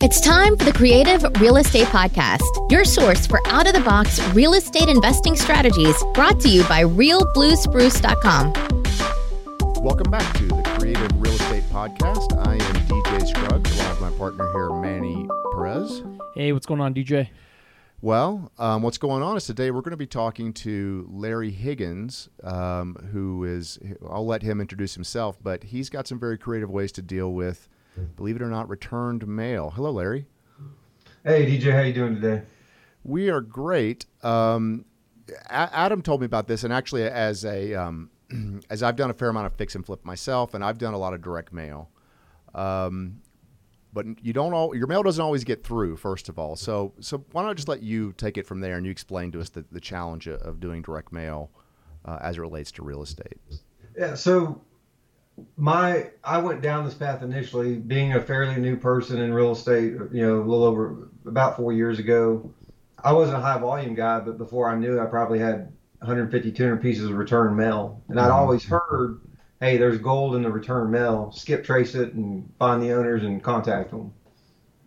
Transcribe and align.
It's 0.00 0.20
time 0.20 0.56
for 0.56 0.64
the 0.64 0.72
Creative 0.72 1.24
Real 1.40 1.56
Estate 1.56 1.88
Podcast, 1.88 2.70
your 2.70 2.84
source 2.84 3.26
for 3.26 3.44
out 3.48 3.66
of 3.66 3.72
the 3.72 3.80
box 3.80 4.22
real 4.28 4.54
estate 4.54 4.88
investing 4.88 5.34
strategies 5.34 5.96
brought 6.14 6.38
to 6.38 6.48
you 6.48 6.62
by 6.68 6.84
realbluespruce.com. 6.84 8.52
Welcome 9.82 10.08
back 10.08 10.32
to 10.36 10.46
the 10.46 10.62
Creative 10.78 11.20
Real 11.20 11.32
Estate 11.32 11.64
Podcast. 11.64 12.46
I 12.46 12.52
am 12.52 12.74
DJ 12.86 13.26
Scruggs, 13.26 13.76
along 13.76 13.90
with 13.90 14.00
my 14.00 14.10
partner 14.16 14.52
here, 14.52 14.70
Manny 14.70 15.26
Perez. 15.52 16.04
Hey, 16.36 16.52
what's 16.52 16.66
going 16.66 16.80
on, 16.80 16.94
DJ? 16.94 17.30
Well, 18.00 18.52
um, 18.56 18.82
what's 18.82 18.98
going 18.98 19.24
on 19.24 19.36
is 19.36 19.46
today 19.46 19.72
we're 19.72 19.80
going 19.80 19.90
to 19.90 19.96
be 19.96 20.06
talking 20.06 20.52
to 20.52 21.08
Larry 21.10 21.50
Higgins, 21.50 22.28
um, 22.44 22.94
who 23.10 23.42
is, 23.42 23.80
I'll 24.08 24.24
let 24.24 24.42
him 24.42 24.60
introduce 24.60 24.94
himself, 24.94 25.38
but 25.42 25.64
he's 25.64 25.90
got 25.90 26.06
some 26.06 26.20
very 26.20 26.38
creative 26.38 26.70
ways 26.70 26.92
to 26.92 27.02
deal 27.02 27.32
with 27.32 27.68
believe 28.16 28.36
it 28.36 28.42
or 28.42 28.48
not, 28.48 28.68
returned 28.68 29.26
mail. 29.26 29.70
Hello, 29.70 29.90
Larry. 29.90 30.26
Hey, 31.24 31.46
DJ, 31.46 31.72
how 31.72 31.80
you 31.80 31.92
doing 31.92 32.14
today? 32.14 32.42
We 33.04 33.28
are 33.30 33.40
great. 33.40 34.06
Um, 34.22 34.84
a- 35.50 35.76
Adam 35.76 36.02
told 36.02 36.20
me 36.20 36.26
about 36.26 36.46
this, 36.46 36.64
and 36.64 36.72
actually, 36.72 37.04
as 37.04 37.44
a 37.44 37.74
um, 37.74 38.10
as 38.70 38.82
I've 38.82 38.96
done 38.96 39.10
a 39.10 39.14
fair 39.14 39.28
amount 39.28 39.46
of 39.46 39.54
fix 39.54 39.74
and 39.74 39.84
flip 39.84 40.04
myself, 40.04 40.54
and 40.54 40.64
I've 40.64 40.78
done 40.78 40.94
a 40.94 40.98
lot 40.98 41.14
of 41.14 41.22
direct 41.22 41.52
mail. 41.52 41.90
Um, 42.54 43.20
but 43.92 44.06
you 44.22 44.32
don't 44.32 44.52
all 44.52 44.74
your 44.74 44.86
mail 44.86 45.02
doesn't 45.02 45.22
always 45.22 45.44
get 45.44 45.64
through. 45.64 45.96
First 45.96 46.28
of 46.28 46.38
all, 46.38 46.56
so 46.56 46.92
so 47.00 47.24
why 47.32 47.42
don't 47.42 47.50
I 47.50 47.54
just 47.54 47.68
let 47.68 47.82
you 47.82 48.12
take 48.16 48.36
it 48.36 48.46
from 48.46 48.60
there, 48.60 48.76
and 48.76 48.84
you 48.84 48.92
explain 48.92 49.32
to 49.32 49.40
us 49.40 49.48
the, 49.48 49.64
the 49.72 49.80
challenge 49.80 50.28
of 50.28 50.60
doing 50.60 50.82
direct 50.82 51.12
mail 51.12 51.50
uh, 52.04 52.18
as 52.20 52.36
it 52.36 52.40
relates 52.40 52.70
to 52.72 52.82
real 52.82 53.02
estate. 53.02 53.38
Yeah. 53.96 54.14
So 54.14 54.60
my 55.56 56.10
I 56.24 56.38
went 56.38 56.62
down 56.62 56.84
this 56.84 56.94
path 56.94 57.22
initially, 57.22 57.76
being 57.76 58.14
a 58.14 58.20
fairly 58.20 58.60
new 58.60 58.76
person 58.76 59.20
in 59.20 59.32
real 59.32 59.52
estate. 59.52 59.92
You 60.12 60.26
know, 60.26 60.36
a 60.40 60.44
little 60.44 60.64
over 60.64 61.08
about 61.26 61.56
four 61.56 61.72
years 61.72 61.98
ago. 61.98 62.52
I 63.02 63.12
wasn't 63.12 63.38
a 63.38 63.40
high 63.40 63.58
volume 63.58 63.94
guy, 63.94 64.20
but 64.20 64.38
before 64.38 64.68
I 64.68 64.76
knew 64.76 64.98
it, 64.98 65.02
I 65.02 65.06
probably 65.06 65.38
had 65.38 65.72
150, 66.00 66.52
200 66.52 66.82
pieces 66.82 67.04
of 67.04 67.16
return 67.16 67.54
mail, 67.54 68.02
and 68.08 68.18
I'd 68.18 68.24
mm-hmm. 68.24 68.32
always 68.32 68.64
heard, 68.64 69.20
"Hey, 69.60 69.76
there's 69.76 69.98
gold 69.98 70.34
in 70.34 70.42
the 70.42 70.50
return 70.50 70.90
mail. 70.90 71.30
Skip 71.32 71.64
trace 71.64 71.94
it 71.94 72.14
and 72.14 72.52
find 72.58 72.82
the 72.82 72.92
owners 72.92 73.22
and 73.22 73.42
contact 73.42 73.90
them." 73.90 74.12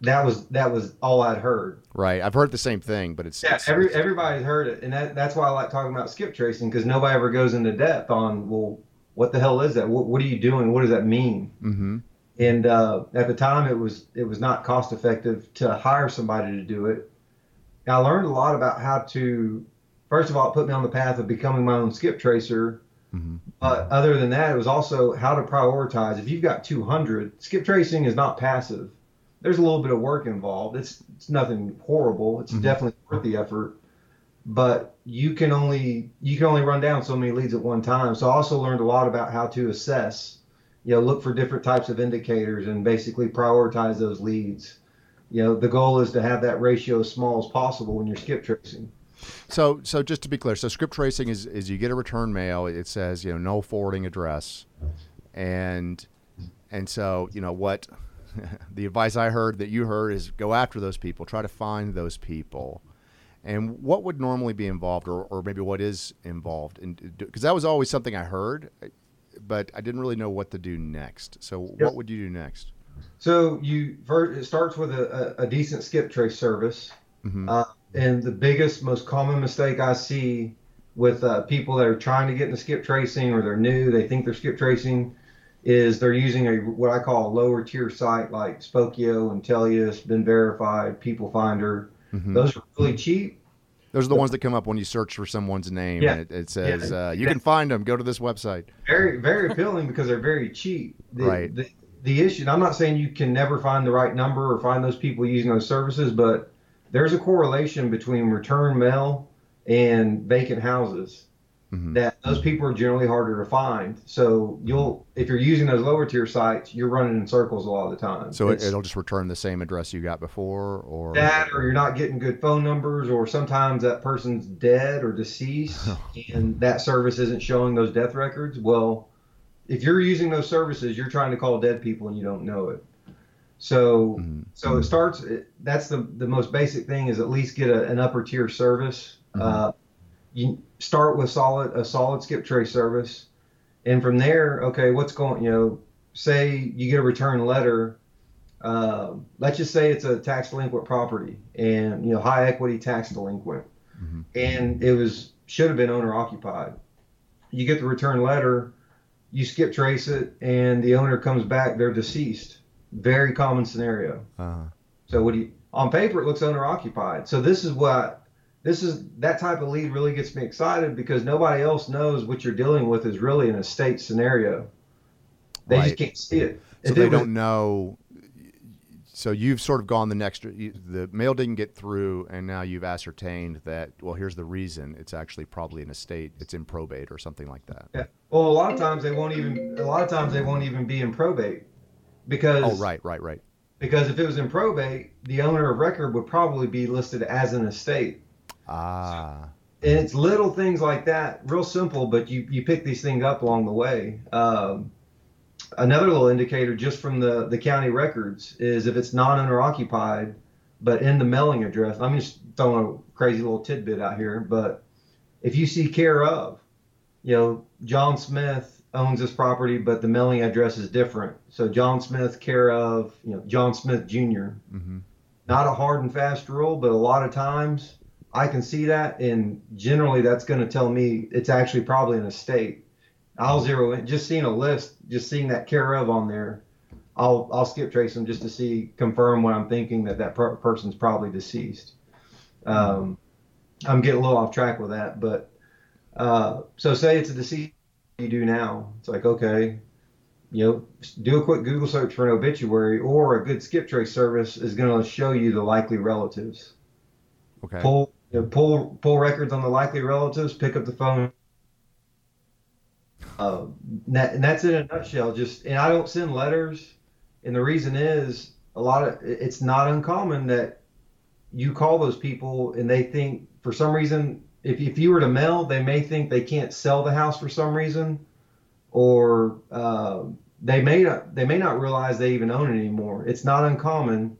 That 0.01 0.25
was 0.25 0.47
that 0.47 0.71
was 0.71 0.95
all 1.01 1.21
I'd 1.21 1.37
heard. 1.37 1.83
Right, 1.93 2.21
I've 2.21 2.33
heard 2.33 2.51
the 2.51 2.57
same 2.57 2.81
thing, 2.81 3.13
but 3.15 3.25
it's 3.25 3.43
yeah. 3.43 3.55
It's, 3.55 3.69
every 3.69 3.93
everybody's 3.93 4.43
heard 4.43 4.67
it, 4.67 4.83
and 4.83 4.91
that, 4.93 5.15
that's 5.15 5.35
why 5.35 5.47
I 5.47 5.51
like 5.51 5.69
talking 5.69 5.93
about 5.93 6.09
skip 6.09 6.33
tracing 6.33 6.69
because 6.69 6.85
nobody 6.85 7.13
ever 7.15 7.29
goes 7.29 7.53
into 7.53 7.71
depth 7.71 8.09
on 8.09 8.49
well 8.49 8.79
what 9.13 9.31
the 9.31 9.39
hell 9.39 9.61
is 9.61 9.75
that? 9.75 9.89
What, 9.89 10.05
what 10.05 10.21
are 10.21 10.25
you 10.25 10.39
doing? 10.39 10.71
What 10.71 10.81
does 10.81 10.89
that 10.89 11.05
mean? 11.05 11.51
Mm-hmm. 11.61 11.97
And 12.39 12.65
uh, 12.65 13.05
at 13.13 13.27
the 13.27 13.33
time, 13.33 13.69
it 13.69 13.77
was 13.77 14.05
it 14.15 14.23
was 14.23 14.39
not 14.39 14.63
cost 14.63 14.93
effective 14.93 15.53
to 15.55 15.75
hire 15.75 16.09
somebody 16.09 16.53
to 16.53 16.63
do 16.63 16.87
it. 16.87 17.11
I 17.87 17.97
learned 17.97 18.25
a 18.25 18.29
lot 18.29 18.55
about 18.55 18.81
how 18.81 18.99
to. 19.09 19.65
First 20.09 20.29
of 20.29 20.37
all, 20.37 20.49
it 20.49 20.53
put 20.53 20.67
me 20.67 20.73
on 20.73 20.83
the 20.83 20.89
path 20.89 21.19
of 21.19 21.27
becoming 21.27 21.63
my 21.65 21.73
own 21.73 21.91
skip 21.91 22.19
tracer. 22.19 22.81
Mm-hmm. 23.13 23.37
But 23.59 23.89
other 23.89 24.17
than 24.17 24.29
that, 24.31 24.51
it 24.51 24.57
was 24.57 24.67
also 24.67 25.13
how 25.13 25.35
to 25.35 25.43
prioritize. 25.43 26.17
If 26.17 26.29
you've 26.29 26.41
got 26.41 26.63
200, 26.63 27.41
skip 27.43 27.65
tracing 27.65 28.05
is 28.05 28.15
not 28.15 28.37
passive. 28.37 28.89
There's 29.41 29.57
a 29.57 29.61
little 29.61 29.81
bit 29.81 29.91
of 29.91 29.99
work 29.99 30.27
involved. 30.27 30.77
It's 30.77 31.03
it's 31.15 31.29
nothing 31.29 31.79
horrible. 31.85 32.41
It's 32.41 32.53
mm-hmm. 32.53 32.61
definitely 32.61 32.97
worth 33.09 33.23
the 33.23 33.37
effort 33.37 33.80
but 34.45 34.95
you 35.05 35.33
can 35.33 35.51
only 35.51 36.09
you 36.21 36.37
can 36.37 36.47
only 36.47 36.61
run 36.61 36.81
down 36.81 37.03
so 37.03 37.15
many 37.15 37.31
leads 37.31 37.53
at 37.53 37.61
one 37.61 37.81
time. 37.81 38.15
So 38.15 38.29
I 38.29 38.33
also 38.33 38.57
learned 38.59 38.81
a 38.81 38.85
lot 38.85 39.07
about 39.07 39.31
how 39.31 39.47
to 39.47 39.69
assess, 39.69 40.39
you 40.83 40.95
know, 40.95 41.01
look 41.01 41.21
for 41.21 41.33
different 41.33 41.63
types 41.63 41.89
of 41.89 41.99
indicators 41.99 42.67
and 42.67 42.83
basically 42.83 43.27
prioritize 43.27 43.99
those 43.99 44.19
leads. 44.19 44.79
You 45.29 45.43
know, 45.43 45.55
the 45.55 45.67
goal 45.67 45.99
is 45.99 46.11
to 46.11 46.21
have 46.21 46.41
that 46.41 46.59
ratio 46.59 46.99
as 46.99 47.11
small 47.11 47.43
as 47.43 47.49
possible 47.51 47.95
when 47.95 48.07
you're 48.07 48.17
skip 48.17 48.43
tracing. 48.43 48.91
So, 49.47 49.79
so 49.83 50.01
just 50.01 50.23
to 50.23 50.29
be 50.29 50.37
clear, 50.37 50.55
so 50.55 50.67
skip 50.67 50.91
tracing 50.91 51.29
is, 51.29 51.45
is 51.45 51.69
you 51.69 51.77
get 51.77 51.91
a 51.91 51.95
return 51.95 52.33
mail. 52.33 52.65
It 52.65 52.87
says 52.87 53.23
you 53.23 53.31
know 53.31 53.37
no 53.37 53.61
forwarding 53.61 54.05
address, 54.05 54.65
and 55.33 56.05
and 56.71 56.89
so 56.89 57.29
you 57.31 57.39
know 57.39 57.53
what 57.53 57.87
the 58.73 58.87
advice 58.87 59.15
I 59.15 59.29
heard 59.29 59.59
that 59.59 59.69
you 59.69 59.85
heard 59.85 60.11
is 60.11 60.31
go 60.31 60.55
after 60.55 60.79
those 60.79 60.97
people, 60.97 61.25
try 61.25 61.43
to 61.43 61.47
find 61.47 61.93
those 61.93 62.17
people 62.17 62.81
and 63.43 63.81
what 63.81 64.03
would 64.03 64.21
normally 64.21 64.53
be 64.53 64.67
involved, 64.67 65.07
or, 65.07 65.23
or 65.25 65.41
maybe 65.41 65.61
what 65.61 65.81
is 65.81 66.13
involved? 66.23 66.79
Because 67.17 67.41
that 67.41 67.55
was 67.55 67.65
always 67.65 67.89
something 67.89 68.15
I 68.15 68.23
heard, 68.23 68.69
but 69.47 69.71
I 69.73 69.81
didn't 69.81 70.01
really 70.01 70.15
know 70.15 70.29
what 70.29 70.51
to 70.51 70.59
do 70.59 70.77
next. 70.77 71.43
So, 71.43 71.63
yep. 71.63 71.81
what 71.81 71.95
would 71.95 72.09
you 72.09 72.17
do 72.17 72.29
next? 72.29 72.71
So, 73.17 73.59
you 73.63 73.97
first, 74.05 74.39
it 74.39 74.45
starts 74.45 74.77
with 74.77 74.91
a, 74.91 75.35
a, 75.41 75.47
decent 75.47 75.83
skip 75.83 76.11
trace 76.11 76.37
service. 76.37 76.91
Mm-hmm. 77.25 77.49
Uh, 77.49 77.63
and 77.95 78.21
the 78.21 78.31
biggest, 78.31 78.83
most 78.83 79.05
common 79.05 79.39
mistake 79.39 79.79
I 79.79 79.93
see 79.93 80.55
with 80.95 81.23
uh, 81.23 81.41
people 81.43 81.75
that 81.77 81.87
are 81.87 81.97
trying 81.97 82.27
to 82.27 82.33
get 82.35 82.49
into 82.49 82.57
skip 82.57 82.83
tracing 82.83 83.31
or 83.31 83.41
they're 83.41 83.57
new, 83.57 83.91
they 83.91 84.07
think 84.07 84.25
they're 84.25 84.33
skip 84.33 84.57
tracing, 84.57 85.15
is 85.63 85.99
they're 85.99 86.13
using 86.13 86.47
a 86.47 86.57
what 86.57 86.89
I 86.89 86.99
call 86.99 87.27
a 87.27 87.31
lower 87.31 87.63
tier 87.63 87.89
site 87.89 88.31
like 88.31 88.59
Spokeo, 88.59 89.31
Intelius, 89.31 90.05
Been 90.05 90.25
Verified, 90.25 90.99
People 90.99 91.31
Finder 91.31 91.90
Mm-hmm. 92.13 92.33
Those 92.33 92.57
are 92.57 92.63
really 92.77 92.95
cheap. 92.95 93.39
Those 93.91 94.05
are 94.05 94.09
the 94.09 94.15
ones 94.15 94.31
that 94.31 94.39
come 94.39 94.53
up 94.53 94.67
when 94.67 94.77
you 94.77 94.85
search 94.85 95.15
for 95.15 95.25
someone's 95.25 95.71
name. 95.71 96.01
Yeah. 96.01 96.13
And 96.13 96.21
it, 96.21 96.31
it 96.31 96.49
says 96.49 96.91
yeah. 96.91 97.09
uh, 97.09 97.11
you 97.11 97.27
can 97.27 97.39
find 97.39 97.69
them. 97.69 97.83
Go 97.83 97.97
to 97.97 98.03
this 98.03 98.19
website. 98.19 98.65
Very, 98.87 99.19
very 99.19 99.51
appealing 99.51 99.87
because 99.87 100.07
they're 100.07 100.19
very 100.19 100.49
cheap. 100.49 100.95
The, 101.13 101.23
right. 101.23 101.53
The, 101.53 101.69
the 102.03 102.21
issue. 102.21 102.45
I'm 102.47 102.59
not 102.59 102.75
saying 102.75 102.97
you 102.97 103.09
can 103.09 103.33
never 103.33 103.59
find 103.59 103.85
the 103.85 103.91
right 103.91 104.15
number 104.15 104.53
or 104.53 104.59
find 104.59 104.83
those 104.83 104.95
people 104.95 105.25
using 105.25 105.51
those 105.51 105.67
services, 105.67 106.11
but 106.11 106.53
there's 106.91 107.13
a 107.13 107.17
correlation 107.17 107.89
between 107.89 108.25
return 108.25 108.77
mail 108.77 109.29
and 109.67 110.21
vacant 110.21 110.61
houses 110.61 111.25
mm-hmm. 111.71 111.93
that 111.93 112.21
those 112.23 112.39
people 112.41 112.67
are 112.67 112.73
generally 112.73 113.07
harder 113.07 113.43
to 113.43 113.49
find. 113.49 113.99
So 114.05 114.59
you'll, 114.63 115.05
if 115.15 115.27
you're 115.27 115.37
using 115.37 115.67
those 115.67 115.81
lower 115.81 116.05
tier 116.05 116.25
sites, 116.25 116.75
you're 116.75 116.89
running 116.89 117.17
in 117.17 117.27
circles 117.27 117.65
a 117.65 117.69
lot 117.69 117.85
of 117.85 117.91
the 117.91 117.97
time. 117.97 118.33
So 118.33 118.49
it's, 118.49 118.65
it'll 118.65 118.81
just 118.81 118.95
return 118.95 119.27
the 119.27 119.35
same 119.35 119.61
address 119.61 119.93
you 119.93 120.01
got 120.01 120.19
before, 120.19 120.79
or 120.81 121.13
that, 121.13 121.49
or 121.53 121.63
you're 121.63 121.73
not 121.73 121.95
getting 121.95 122.19
good 122.19 122.41
phone 122.41 122.63
numbers, 122.63 123.09
or 123.09 123.25
sometimes 123.25 123.83
that 123.83 124.01
person's 124.01 124.45
dead 124.45 125.03
or 125.03 125.11
deceased, 125.11 125.89
and 126.33 126.59
that 126.59 126.81
service 126.81 127.19
isn't 127.19 127.41
showing 127.41 127.75
those 127.75 127.91
death 127.91 128.15
records. 128.15 128.59
Well, 128.59 129.09
if 129.67 129.83
you're 129.83 130.01
using 130.01 130.29
those 130.29 130.49
services, 130.49 130.97
you're 130.97 131.09
trying 131.09 131.31
to 131.31 131.37
call 131.37 131.59
dead 131.59 131.81
people 131.81 132.09
and 132.09 132.17
you 132.17 132.23
don't 132.23 132.43
know 132.43 132.69
it. 132.69 132.83
So, 133.57 134.17
mm-hmm. 134.19 134.41
so 134.55 134.77
it 134.77 134.83
starts. 134.83 135.23
That's 135.59 135.87
the 135.87 135.97
the 136.17 136.27
most 136.27 136.51
basic 136.51 136.87
thing 136.87 137.09
is 137.09 137.19
at 137.19 137.29
least 137.29 137.55
get 137.55 137.69
a, 137.69 137.85
an 137.85 137.99
upper 137.99 138.23
tier 138.23 138.49
service. 138.49 139.17
Mm-hmm. 139.35 139.41
Uh, 139.41 139.71
you 140.33 140.61
start 140.79 141.17
with 141.17 141.29
solid 141.29 141.75
a 141.75 141.83
solid 141.83 142.23
skip 142.23 142.45
trace 142.45 142.71
service, 142.71 143.27
and 143.85 144.01
from 144.01 144.17
there, 144.17 144.61
okay, 144.63 144.91
what's 144.91 145.11
going? 145.11 145.43
You 145.43 145.51
know, 145.51 145.79
say 146.13 146.71
you 146.75 146.89
get 146.89 146.99
a 146.99 147.03
return 147.03 147.45
letter. 147.45 147.97
Uh, 148.61 149.13
let's 149.39 149.57
just 149.57 149.73
say 149.73 149.91
it's 149.91 150.05
a 150.05 150.19
tax 150.19 150.51
delinquent 150.51 150.85
property, 150.85 151.37
and 151.55 152.05
you 152.05 152.13
know 152.13 152.19
high 152.19 152.47
equity 152.47 152.77
tax 152.77 153.09
delinquent, 153.09 153.65
mm-hmm. 154.01 154.21
and 154.35 154.83
it 154.83 154.93
was 154.93 155.31
should 155.47 155.67
have 155.67 155.77
been 155.77 155.89
owner 155.89 156.13
occupied. 156.13 156.73
You 157.49 157.65
get 157.65 157.81
the 157.81 157.85
return 157.85 158.21
letter, 158.21 158.73
you 159.31 159.43
skip 159.45 159.73
trace 159.73 160.07
it, 160.07 160.33
and 160.41 160.83
the 160.83 160.95
owner 160.95 161.17
comes 161.17 161.43
back, 161.43 161.77
they're 161.77 161.93
deceased. 161.93 162.59
Very 162.93 163.33
common 163.33 163.65
scenario. 163.65 164.25
Uh-huh. 164.37 164.63
So 165.07 165.23
what 165.23 165.33
do 165.33 165.39
you? 165.39 165.51
On 165.73 165.89
paper, 165.89 166.21
it 166.21 166.25
looks 166.25 166.41
owner 166.41 166.65
occupied. 166.65 167.27
So 167.27 167.41
this 167.41 167.63
is 167.63 167.71
what 167.71 168.20
this 168.63 168.83
is 168.83 169.03
that 169.17 169.39
type 169.39 169.61
of 169.61 169.69
lead 169.69 169.91
really 169.91 170.13
gets 170.13 170.35
me 170.35 170.43
excited 170.43 170.95
because 170.95 171.23
nobody 171.23 171.63
else 171.63 171.89
knows 171.89 172.25
what 172.25 172.43
you're 172.43 172.53
dealing 172.53 172.87
with 172.89 173.05
is 173.05 173.19
really 173.19 173.49
an 173.49 173.55
estate 173.55 173.99
scenario. 173.99 174.67
They 175.67 175.77
right. 175.77 175.83
just 175.85 175.97
can't 175.97 176.17
see 176.17 176.39
it. 176.41 176.61
So 176.85 176.93
they 176.93 177.09
don't 177.09 177.33
know. 177.33 177.97
So 179.13 179.31
you've 179.31 179.61
sort 179.61 179.81
of 179.81 179.87
gone 179.87 180.09
the 180.09 180.15
next. 180.15 180.43
The 180.43 181.09
mail 181.11 181.33
didn't 181.33 181.55
get 181.55 181.75
through, 181.75 182.27
and 182.29 182.45
now 182.47 182.61
you've 182.61 182.83
ascertained 182.83 183.61
that. 183.65 183.91
Well, 184.01 184.15
here's 184.15 184.35
the 184.35 184.45
reason. 184.45 184.95
It's 184.99 185.13
actually 185.13 185.45
probably 185.45 185.81
an 185.81 185.89
estate. 185.89 186.31
It's 186.39 186.53
in 186.53 186.65
probate 186.65 187.11
or 187.11 187.17
something 187.17 187.47
like 187.47 187.65
that. 187.67 187.87
Yeah. 187.93 188.05
Well, 188.29 188.43
a 188.43 188.51
lot 188.51 188.73
of 188.73 188.79
times 188.79 189.03
they 189.03 189.11
won't 189.11 189.33
even. 189.33 189.77
A 189.77 189.85
lot 189.85 190.03
of 190.03 190.09
times 190.09 190.33
they 190.33 190.41
won't 190.41 190.63
even 190.63 190.85
be 190.85 191.01
in 191.01 191.11
probate 191.11 191.63
because. 192.27 192.63
Oh 192.63 192.75
right, 192.77 193.03
right, 193.03 193.21
right. 193.21 193.41
Because 193.79 194.09
if 194.09 194.19
it 194.19 194.25
was 194.25 194.37
in 194.37 194.49
probate, 194.49 195.11
the 195.23 195.41
owner 195.41 195.71
of 195.71 195.79
record 195.79 196.13
would 196.13 196.27
probably 196.27 196.67
be 196.67 196.85
listed 196.85 197.23
as 197.23 197.53
an 197.53 197.67
estate. 197.67 198.21
Ah. 198.67 199.49
And 199.83 199.97
it's 199.97 200.13
little 200.13 200.51
things 200.51 200.81
like 200.81 201.05
that, 201.05 201.41
real 201.45 201.63
simple, 201.63 202.05
but 202.05 202.29
you, 202.29 202.47
you 202.51 202.63
pick 202.63 202.83
these 202.83 203.01
things 203.01 203.23
up 203.23 203.41
along 203.41 203.65
the 203.65 203.71
way. 203.71 204.19
Um, 204.31 204.91
another 205.77 206.07
little 206.07 206.27
indicator 206.27 206.75
just 206.75 206.99
from 206.99 207.19
the, 207.19 207.47
the 207.47 207.57
county 207.57 207.89
records 207.89 208.55
is 208.59 208.85
if 208.85 208.95
it's 208.95 209.13
non 209.13 209.39
owner 209.39 209.59
occupied, 209.59 210.35
but 210.81 211.01
in 211.01 211.17
the 211.17 211.25
mailing 211.25 211.63
address. 211.63 211.99
I'm 211.99 212.17
just 212.17 212.39
throwing 212.57 212.95
a 212.95 213.17
crazy 213.17 213.41
little 213.41 213.63
tidbit 213.63 213.99
out 213.99 214.17
here, 214.17 214.39
but 214.39 214.83
if 215.41 215.55
you 215.55 215.65
see 215.65 215.87
care 215.87 216.23
of, 216.23 216.59
you 217.23 217.35
know, 217.35 217.65
John 217.83 218.17
Smith, 218.17 218.81
owns 218.93 219.19
this 219.19 219.31
property, 219.31 219.77
but 219.77 220.01
the 220.01 220.07
mailing 220.07 220.41
address 220.41 220.77
is 220.77 220.89
different. 220.89 221.35
So 221.49 221.67
John 221.69 222.01
Smith, 222.01 222.39
care 222.39 222.71
of 222.71 223.15
you 223.23 223.35
know 223.35 223.43
John 223.47 223.73
Smith 223.73 224.07
junior 224.07 224.57
Mm-hmm. 224.73 224.99
Not 225.47 225.67
a 225.67 225.73
hard 225.73 226.01
and 226.01 226.13
fast 226.13 226.47
rule, 226.49 226.77
but 226.77 226.91
a 226.91 226.95
lot 226.95 227.23
of 227.23 227.33
times 227.33 227.95
I 228.33 228.47
can 228.47 228.61
see 228.61 228.85
that, 228.85 229.19
and 229.19 229.61
generally 229.75 230.21
that's 230.21 230.45
going 230.45 230.61
to 230.61 230.67
tell 230.67 230.89
me 230.89 231.27
it's 231.31 231.49
actually 231.49 231.83
probably 231.83 232.17
an 232.17 232.25
estate. 232.25 232.85
I'll 233.37 233.61
zero 233.61 233.91
in. 233.93 234.05
Just 234.07 234.27
seeing 234.27 234.43
a 234.43 234.55
list, 234.55 234.95
just 235.09 235.29
seeing 235.29 235.47
that 235.49 235.67
care 235.67 235.93
of 235.95 236.09
on 236.09 236.27
there, 236.27 236.63
I'll 237.15 237.49
I'll 237.51 237.65
skip 237.65 237.91
trace 237.91 238.13
them 238.13 238.25
just 238.25 238.41
to 238.41 238.49
see 238.49 238.93
confirm 238.97 239.43
what 239.43 239.53
I'm 239.53 239.67
thinking 239.67 240.05
that 240.05 240.17
that 240.19 240.35
per- 240.35 240.55
person's 240.57 240.95
probably 240.95 241.29
deceased. 241.29 241.93
Um, 242.65 243.17
I'm 243.85 244.01
getting 244.01 244.19
a 244.19 244.23
little 244.23 244.37
off 244.37 244.53
track 244.53 244.79
with 244.79 244.91
that, 244.91 245.19
but 245.19 245.51
uh, 246.15 246.61
so 246.77 246.93
say 246.93 247.17
it's 247.17 247.29
a 247.29 247.33
deceased 247.33 247.73
you 248.17 248.29
do 248.29 248.45
now. 248.45 248.93
It's 248.99 249.07
like 249.07 249.25
okay, 249.25 249.79
you 250.51 250.65
know, 250.65 250.87
do 251.21 251.41
a 251.41 251.43
quick 251.43 251.63
Google 251.63 251.87
search 251.87 252.13
for 252.13 252.29
an 252.29 252.37
obituary, 252.37 252.99
or 252.99 253.41
a 253.41 253.45
good 253.45 253.61
skip 253.61 253.89
trace 253.89 254.13
service 254.13 254.55
is 254.57 254.73
going 254.73 255.03
to 255.03 255.09
show 255.09 255.31
you 255.31 255.51
the 255.51 255.63
likely 255.63 255.97
relatives. 255.97 256.73
Okay. 257.63 257.79
Pull 257.81 258.13
you 258.31 258.41
know, 258.41 258.47
pull 258.47 258.97
pull 259.01 259.19
records 259.19 259.53
on 259.53 259.61
the 259.61 259.69
likely 259.69 260.01
relatives. 260.01 260.53
Pick 260.53 260.75
up 260.75 260.85
the 260.85 260.91
phone. 260.91 261.31
Uh, 263.39 263.65
and, 264.05 264.15
that, 264.15 264.33
and 264.35 264.43
that's 264.43 264.63
in 264.63 264.75
a 264.75 264.83
nutshell. 264.85 265.33
Just 265.33 265.65
and 265.65 265.77
I 265.77 265.89
don't 265.89 266.07
send 266.07 266.33
letters, 266.33 266.93
and 267.43 267.55
the 267.55 267.61
reason 267.61 267.95
is 267.95 268.51
a 268.75 268.81
lot 268.81 269.07
of 269.07 269.17
it's 269.23 269.61
not 269.61 269.89
uncommon 269.89 270.47
that 270.47 270.81
you 271.53 271.73
call 271.73 271.99
those 271.99 272.15
people 272.15 272.73
and 272.75 272.89
they 272.89 273.03
think 273.03 273.45
for 273.61 273.73
some 273.73 273.91
reason 273.91 274.41
if 274.63 274.79
if 274.79 274.97
you 274.97 275.11
were 275.11 275.19
to 275.19 275.27
mail, 275.27 275.65
they 275.65 275.81
may 275.81 276.01
think 276.01 276.29
they 276.29 276.41
can't 276.41 276.73
sell 276.73 277.03
the 277.03 277.11
house 277.11 277.39
for 277.39 277.49
some 277.49 277.73
reason, 277.73 278.19
or 278.91 279.59
uh, 279.71 280.23
they 280.61 280.81
may 280.81 281.03
not 281.03 281.33
they 281.33 281.45
may 281.45 281.57
not 281.57 281.79
realize 281.79 282.17
they 282.17 282.33
even 282.33 282.51
own 282.51 282.73
it 282.73 282.79
anymore. 282.79 283.25
It's 283.25 283.43
not 283.43 283.65
uncommon 283.65 284.37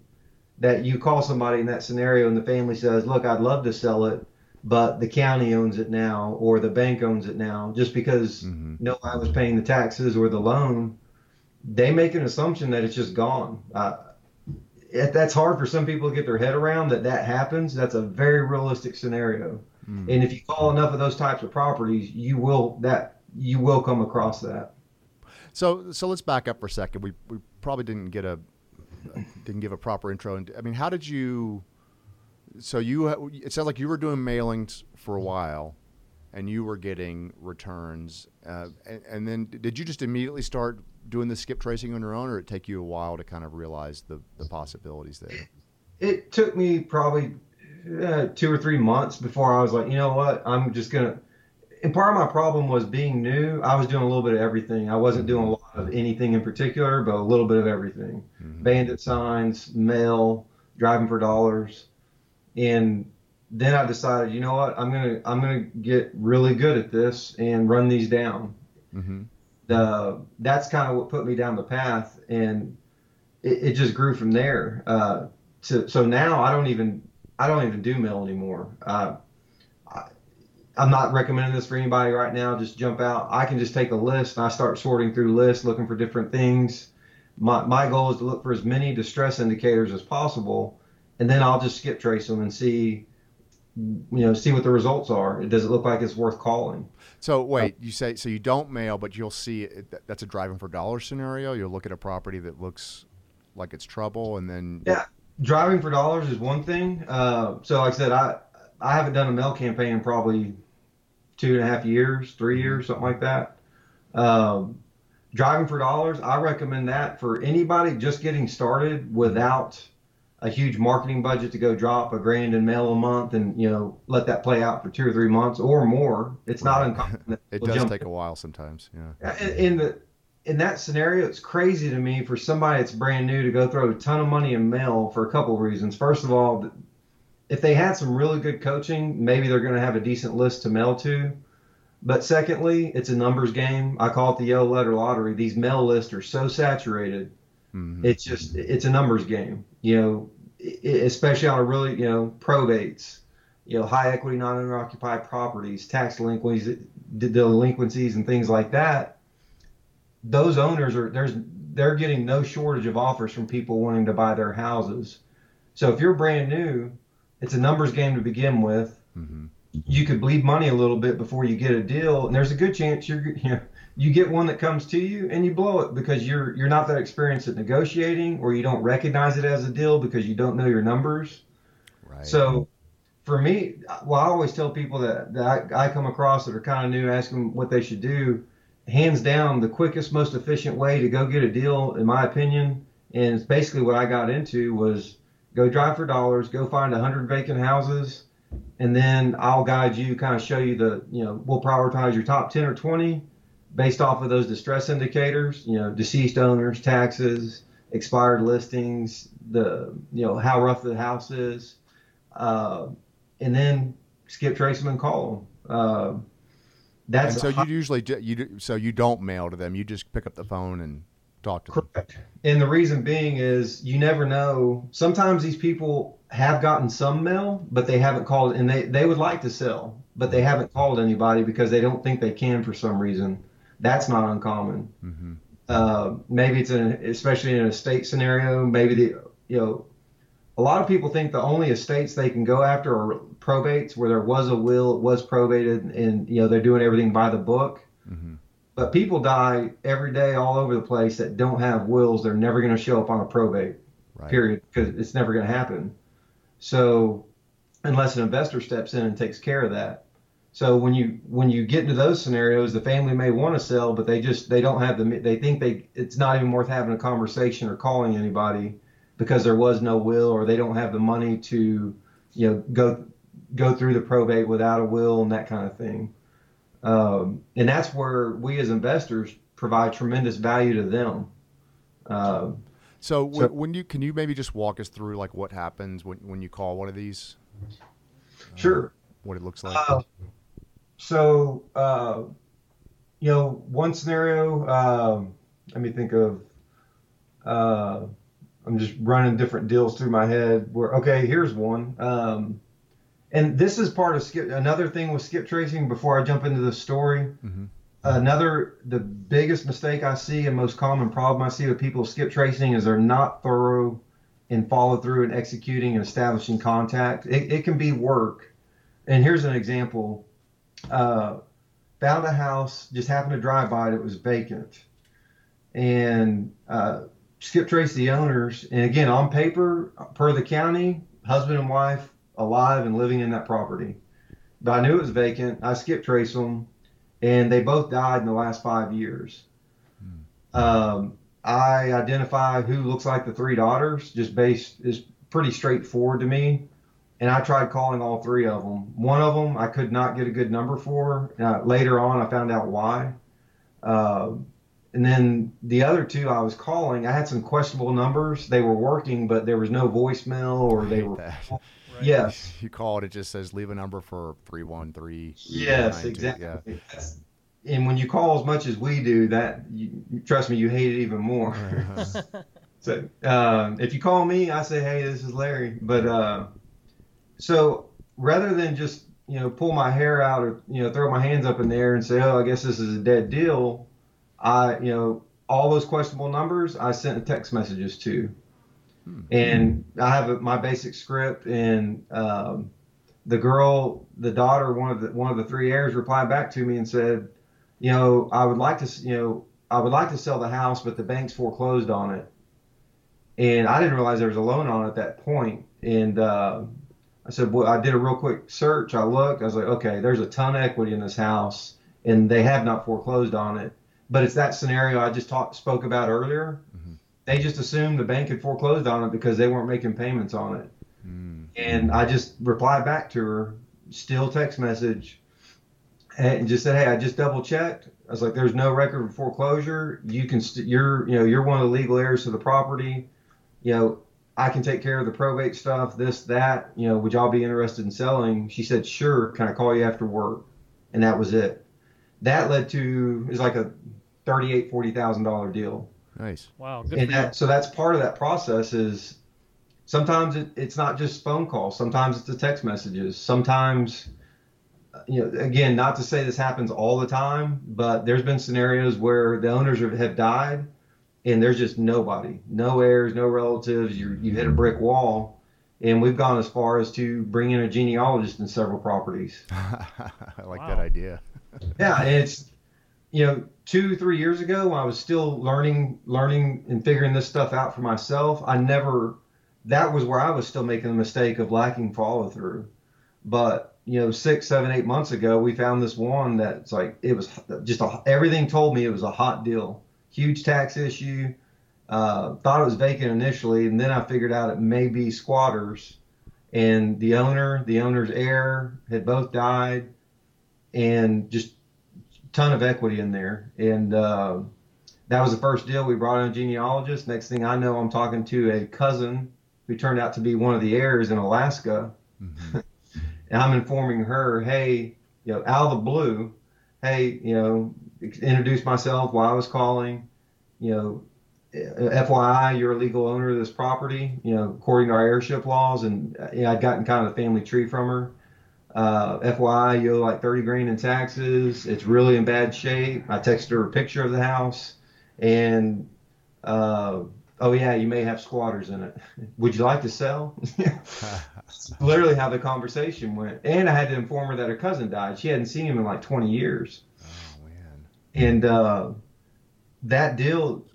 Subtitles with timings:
[0.62, 3.74] that you call somebody in that scenario and the family says, "Look, I'd love to
[3.74, 4.26] sell it,
[4.64, 8.80] but the county owns it now or the bank owns it now." Just because Mhm.
[8.80, 10.98] no I was paying the taxes or the loan,
[11.64, 13.60] they make an assumption that it's just gone.
[13.74, 13.98] Uh,
[14.92, 17.74] it, that's hard for some people to get their head around that that happens.
[17.74, 19.60] That's a very realistic scenario.
[19.90, 20.14] Mm.
[20.14, 23.82] And if you call enough of those types of properties, you will that you will
[23.82, 24.74] come across that.
[25.54, 27.02] So so let's back up for a second.
[27.02, 28.40] We we probably didn't get a
[29.46, 30.36] didn't give a proper intro.
[30.36, 31.64] And I mean, how did you?
[32.60, 35.76] So you it sounds like you were doing mailings for a while,
[36.34, 38.28] and you were getting returns.
[38.46, 42.14] Uh, and, and then did you just immediately start doing the skip tracing on your
[42.14, 45.50] own, or it take you a while to kind of realize the the possibilities there?
[46.00, 47.34] It took me probably
[48.04, 51.20] uh, two or three months before I was like, you know what, I'm just gonna.
[51.84, 53.62] And part of my problem was being new.
[53.62, 54.90] I was doing a little bit of everything.
[54.90, 58.24] I wasn't doing a lot of anything in particular, but a little bit of everything.
[58.44, 58.64] Mhm.
[58.64, 60.46] Bandit signs, mail,
[60.78, 61.88] driving for dollars,
[62.58, 63.06] and
[63.50, 67.36] then I decided, you know what, I'm gonna I'm gonna get really good at this
[67.40, 68.54] and run these down.
[68.94, 69.22] Mm-hmm.
[69.68, 72.76] the that's kind of what put me down the path, and
[73.42, 74.84] it, it just grew from there.
[74.86, 75.28] Uh,
[75.64, 77.02] to so now I don't even
[77.40, 78.68] I don't even do mail anymore.
[78.86, 79.16] Uh,
[80.78, 82.58] I'm not recommending this for anybody right now.
[82.58, 83.28] Just jump out.
[83.30, 86.32] I can just take a list and I start sorting through lists, looking for different
[86.32, 86.88] things.
[87.38, 90.80] My my goal is to look for as many distress indicators as possible,
[91.20, 93.06] and then I'll just skip trace them and see.
[93.78, 95.46] You know, see what the results are.
[95.46, 96.90] Does it look like it's worth calling?
[97.22, 100.26] So wait, you say so you don't mail, but you'll see it, that- that's a
[100.26, 101.54] driving for dollars scenario.
[101.54, 103.06] You'll look at a property that looks
[103.56, 105.06] like it's trouble, and then Yeah.
[105.42, 107.06] driving for dollars is one thing.
[107.08, 108.40] Uh, so like I said, I
[108.82, 110.54] I haven't done a mail campaign in probably
[111.38, 113.58] two and a half years, three years, something like that.
[114.14, 114.80] Um,
[115.34, 119.82] driving for dollars, I recommend that for anybody just getting started without
[120.40, 123.70] a huge marketing budget to go drop a grand in mail a month and you
[123.70, 126.36] know let that play out for two or three months or more.
[126.48, 127.38] It's not uncommon.
[127.52, 128.90] it does take a while sometimes.
[129.22, 129.38] Yeah.
[129.44, 130.00] in in the
[130.46, 133.92] in that scenario, it's crazy to me for somebody that's brand new to go throw
[133.92, 135.96] a ton of money in mail for a couple of reasons.
[135.96, 136.72] First of all,
[137.52, 140.62] if they had some really good coaching, maybe they're going to have a decent list
[140.62, 141.34] to mail to.
[142.02, 143.98] But secondly, it's a numbers game.
[144.00, 145.34] I call it the yellow letter lottery.
[145.34, 147.30] These mail lists are so saturated.
[147.76, 148.06] Mhm.
[148.06, 149.66] It's just it's a numbers game.
[149.82, 150.30] You know,
[150.86, 153.20] especially on a really you know probates,
[153.66, 156.78] you know, high equity non-owner occupied properties, tax delinquencies,
[157.18, 159.18] delinquencies, and things like that.
[160.24, 161.34] Those owners are there's
[161.74, 165.20] they're getting no shortage of offers from people wanting to buy their houses.
[165.74, 166.92] So if you're brand new,
[167.42, 169.00] it's a numbers game to begin with.
[169.18, 169.50] Mhm.
[169.86, 172.56] You could bleed money a little bit before you get a deal, and there's a
[172.56, 173.60] good chance you're you know,
[173.98, 176.88] you get one that comes to you and you blow it because you're you're not
[176.88, 180.56] that experienced at negotiating or you don't recognize it as a deal because you don't
[180.56, 181.44] know your numbers.
[182.08, 182.26] Right.
[182.26, 182.68] So
[183.24, 186.62] for me, well, I always tell people that, that I, I come across that are
[186.62, 188.44] kind of new, ask them what they should do.
[188.88, 192.86] Hands down, the quickest, most efficient way to go get a deal, in my opinion,
[193.14, 195.18] and it's basically what I got into was
[195.56, 198.24] go drive for dollars, go find 100 vacant houses,
[198.80, 202.24] and then I'll guide you, kind of show you the, you know, we'll prioritize your
[202.24, 203.22] top 10 or 20
[203.76, 210.26] based off of those distress indicators, you know, deceased owners, taxes, expired listings, the, you
[210.26, 211.76] know, how rough the house is
[212.36, 212.88] uh,
[213.40, 213.94] and then
[214.28, 215.76] skip trace them and call them.
[215.76, 216.14] Uh,
[217.10, 219.76] that's and so you usually do, you do, so you don't mail to them.
[219.76, 221.04] You just pick up the phone and
[221.42, 221.88] talk to them.
[221.94, 222.18] correct.
[222.44, 224.88] And the reason being is you never know.
[224.92, 229.18] Sometimes these people have gotten some mail, but they haven't called, and they they would
[229.18, 232.74] like to sell, but they haven't called anybody because they don't think they can for
[232.74, 233.44] some reason.
[233.80, 234.94] That's not uncommon.
[235.04, 235.34] Mm-hmm.
[235.68, 238.66] Uh, maybe it's an, especially in an estate scenario.
[238.66, 239.04] Maybe the,
[239.48, 239.86] you know,
[240.58, 244.10] a lot of people think the only estates they can go after are probates where
[244.10, 247.38] there was a will, it was probated, and you know they're doing everything by the
[247.38, 247.82] book.
[248.10, 248.36] Mm-hmm.
[248.76, 252.24] But people die every day all over the place that don't have wills.
[252.24, 253.76] They're never going to show up on a probate.
[254.16, 254.30] Right.
[254.30, 255.96] Period, because it's never going to happen.
[256.60, 257.26] So
[257.84, 260.06] unless an investor steps in and takes care of that.
[260.54, 263.94] So when you when you get into those scenarios, the family may want to sell,
[263.94, 266.94] but they just they don't have the they think they it's not even worth having
[266.94, 268.76] a conversation or calling anybody
[269.18, 271.96] because there was no will or they don't have the money to
[272.34, 273.06] you know go
[273.56, 276.14] go through the probate without a will and that kind of thing.
[276.84, 281.28] Um, and that's where we as investors provide tremendous value to them.
[282.08, 282.52] Uh,
[283.00, 286.06] So, when, So- when you can you maybe just walk us through like what happens
[286.06, 287.38] when when you call one of these,
[288.56, 288.94] sure.
[289.24, 289.76] what it looks like?
[289.90, 290.02] Uh,
[290.98, 292.24] so, uh,
[293.20, 295.34] you know, one scenario, um,
[295.74, 296.42] let me think of,
[297.46, 298.02] uh,
[298.66, 301.96] I'm just running different deals through my head where, okay, here's one.
[301.98, 302.62] Um,
[303.32, 306.60] and this is part of skip, another thing with skip tracing before I jump into
[306.60, 307.34] the story.
[307.46, 307.68] Mhm.
[308.04, 312.32] Another, the biggest mistake I see and most common problem I see with people skip
[312.32, 314.02] tracing is they're not thorough
[314.50, 317.26] in follow through and executing and establishing contact.
[317.28, 318.52] It, it can be work.
[319.08, 320.26] And here's an example.
[320.90, 321.38] Uh,
[322.00, 324.84] found a house, just happened to drive by it, it was vacant.
[325.76, 327.04] And uh,
[327.40, 328.66] skip trace the owners.
[328.72, 333.46] And again, on paper, per the county, husband and wife alive and living in that
[333.46, 333.96] property.
[334.62, 335.60] But I knew it was vacant.
[335.64, 336.68] I skip traced them,
[337.22, 339.44] and they both died in the last five years.
[340.54, 346.26] Um, I identify who looks like the three daughters, just based is pretty straightforward to
[346.26, 346.68] me.
[347.20, 348.94] And I tried calling all three of them.
[348.96, 351.32] One of them I could not get a good number for.
[351.40, 353.14] Uh, later on, I found out why.
[353.84, 354.32] Uh,
[354.94, 358.48] and then the other two I was calling, I had some questionable numbers.
[358.48, 361.34] They were working, but there was no voicemail or they were.
[362.02, 362.54] That- Yes.
[362.62, 365.36] you call it, it just says leave a number for three one three.
[365.46, 366.80] Yes, exactly.
[366.92, 367.18] That's,
[367.66, 370.94] and when you call as much as we do, that you, trust me, you hate
[370.96, 371.56] it even more.
[372.80, 376.48] so um, if you call me, I say, "Hey, this is Larry." But uh,
[377.38, 381.20] so rather than just you know pull my hair out or you know throw my
[381.22, 383.88] hands up in the air and say, "Oh, I guess this is a dead deal,"
[384.40, 388.34] I you know all those questionable numbers I sent text messages to,
[389.32, 392.06] and I have a, my basic script and.
[392.12, 392.72] Um,
[393.26, 396.66] the girl, the daughter, one of the one of the three heirs replied back to
[396.66, 397.28] me and said,
[397.80, 400.84] you know, I would like to, you know, I would like to sell the house,
[400.84, 402.32] but the bank's foreclosed on it.
[403.38, 405.66] And I didn't realize there was a loan on it at that point.
[405.82, 406.64] And uh,
[407.26, 408.94] I said, well, I did a real quick search.
[408.94, 409.42] I looked.
[409.42, 411.76] I was like, okay, there's a ton of equity in this house,
[412.06, 413.74] and they have not foreclosed on it.
[414.10, 416.60] But it's that scenario I just talked spoke about earlier.
[417.26, 420.58] They just assumed the bank had foreclosed on it because they weren't making payments on
[420.58, 420.70] it.
[421.08, 421.46] Mm.
[421.56, 423.56] And I just replied back to her,
[423.90, 425.20] still text message,
[426.18, 427.88] and just said, "Hey, I just double checked.
[428.08, 430.02] I was like, there's no record of foreclosure.
[430.06, 433.08] You can, st- you're, you know, you're one of the legal heirs to the property.
[433.64, 434.00] You know,
[434.36, 436.72] I can take care of the probate stuff, this, that.
[436.76, 439.28] You know, would y'all be interested in selling?" She said, "Sure.
[439.28, 440.46] Can I call you after work?"
[440.92, 441.66] And that was it.
[442.24, 443.72] That led to is like a
[444.26, 446.50] thirty-eight, forty thousand dollar deal Nice.
[446.58, 449.18] Wow, good and that, so that's part of that process is
[449.86, 454.10] sometimes it, it's not just phone calls sometimes it's the text messages sometimes
[455.08, 458.98] you know again not to say this happens all the time but there's been scenarios
[458.98, 460.66] where the owners have, have died
[461.26, 465.42] and there's just nobody no heirs no relatives you you hit a brick wall
[465.82, 470.12] and we've gone as far as to bring in a genealogist in several properties I
[470.46, 470.68] like Wow.
[470.68, 471.22] that idea.
[471.80, 472.51] yeah, and it's
[473.12, 477.28] you know two three years ago when I was still learning learning and figuring this
[477.28, 478.42] stuff out for myself.
[478.46, 479.16] I never
[479.66, 482.68] that was where I was still making the mistake of lacking follow through.
[483.24, 487.14] But you know six seven eight months ago we found this one that's like it
[487.14, 487.30] was
[487.64, 491.34] just a, everything told me it was a hot deal, huge tax issue.
[491.90, 495.98] Uh, thought it was vacant initially, and then I figured out it may be squatters.
[496.54, 499.90] And the owner, the owner's heir, had both died,
[500.74, 501.54] and just
[502.34, 503.52] ton of equity in there.
[503.58, 504.40] And uh,
[505.08, 505.86] that was the first deal.
[505.86, 507.08] We brought in a genealogist.
[507.08, 509.34] Next thing I know, I'm talking to a cousin
[509.68, 511.94] who turned out to be one of the heirs in Alaska.
[512.22, 512.64] Mhm.
[513.30, 516.34] And I'm informing her, hey, you know, out of the blue,
[516.84, 520.10] hey, you know, introduce myself, why I was calling,
[520.60, 521.04] you know,
[521.54, 525.84] FYI, you're a legal owner of this property, you know, according to our heirship laws.
[525.84, 528.12] And uh, you know, I'd gotten kind of a family tree from her.
[528.74, 531.66] Uh, FYI, you owe like 30 grand in taxes.
[531.66, 533.06] It's really in bad shape.
[533.10, 534.76] I texted her a picture of the house,
[535.20, 535.90] and
[536.44, 537.04] uh,
[537.40, 538.98] oh yeah, you may have squatters in it.
[539.38, 540.36] Would you like to sell?
[541.80, 543.42] Literally how the conversation went.
[543.44, 545.20] And I had to inform her that her cousin died.
[545.20, 546.84] She hadn't seen him in like 20 years.
[547.04, 547.86] Oh man.
[548.14, 548.92] And uh,
[549.84, 550.66] that deal,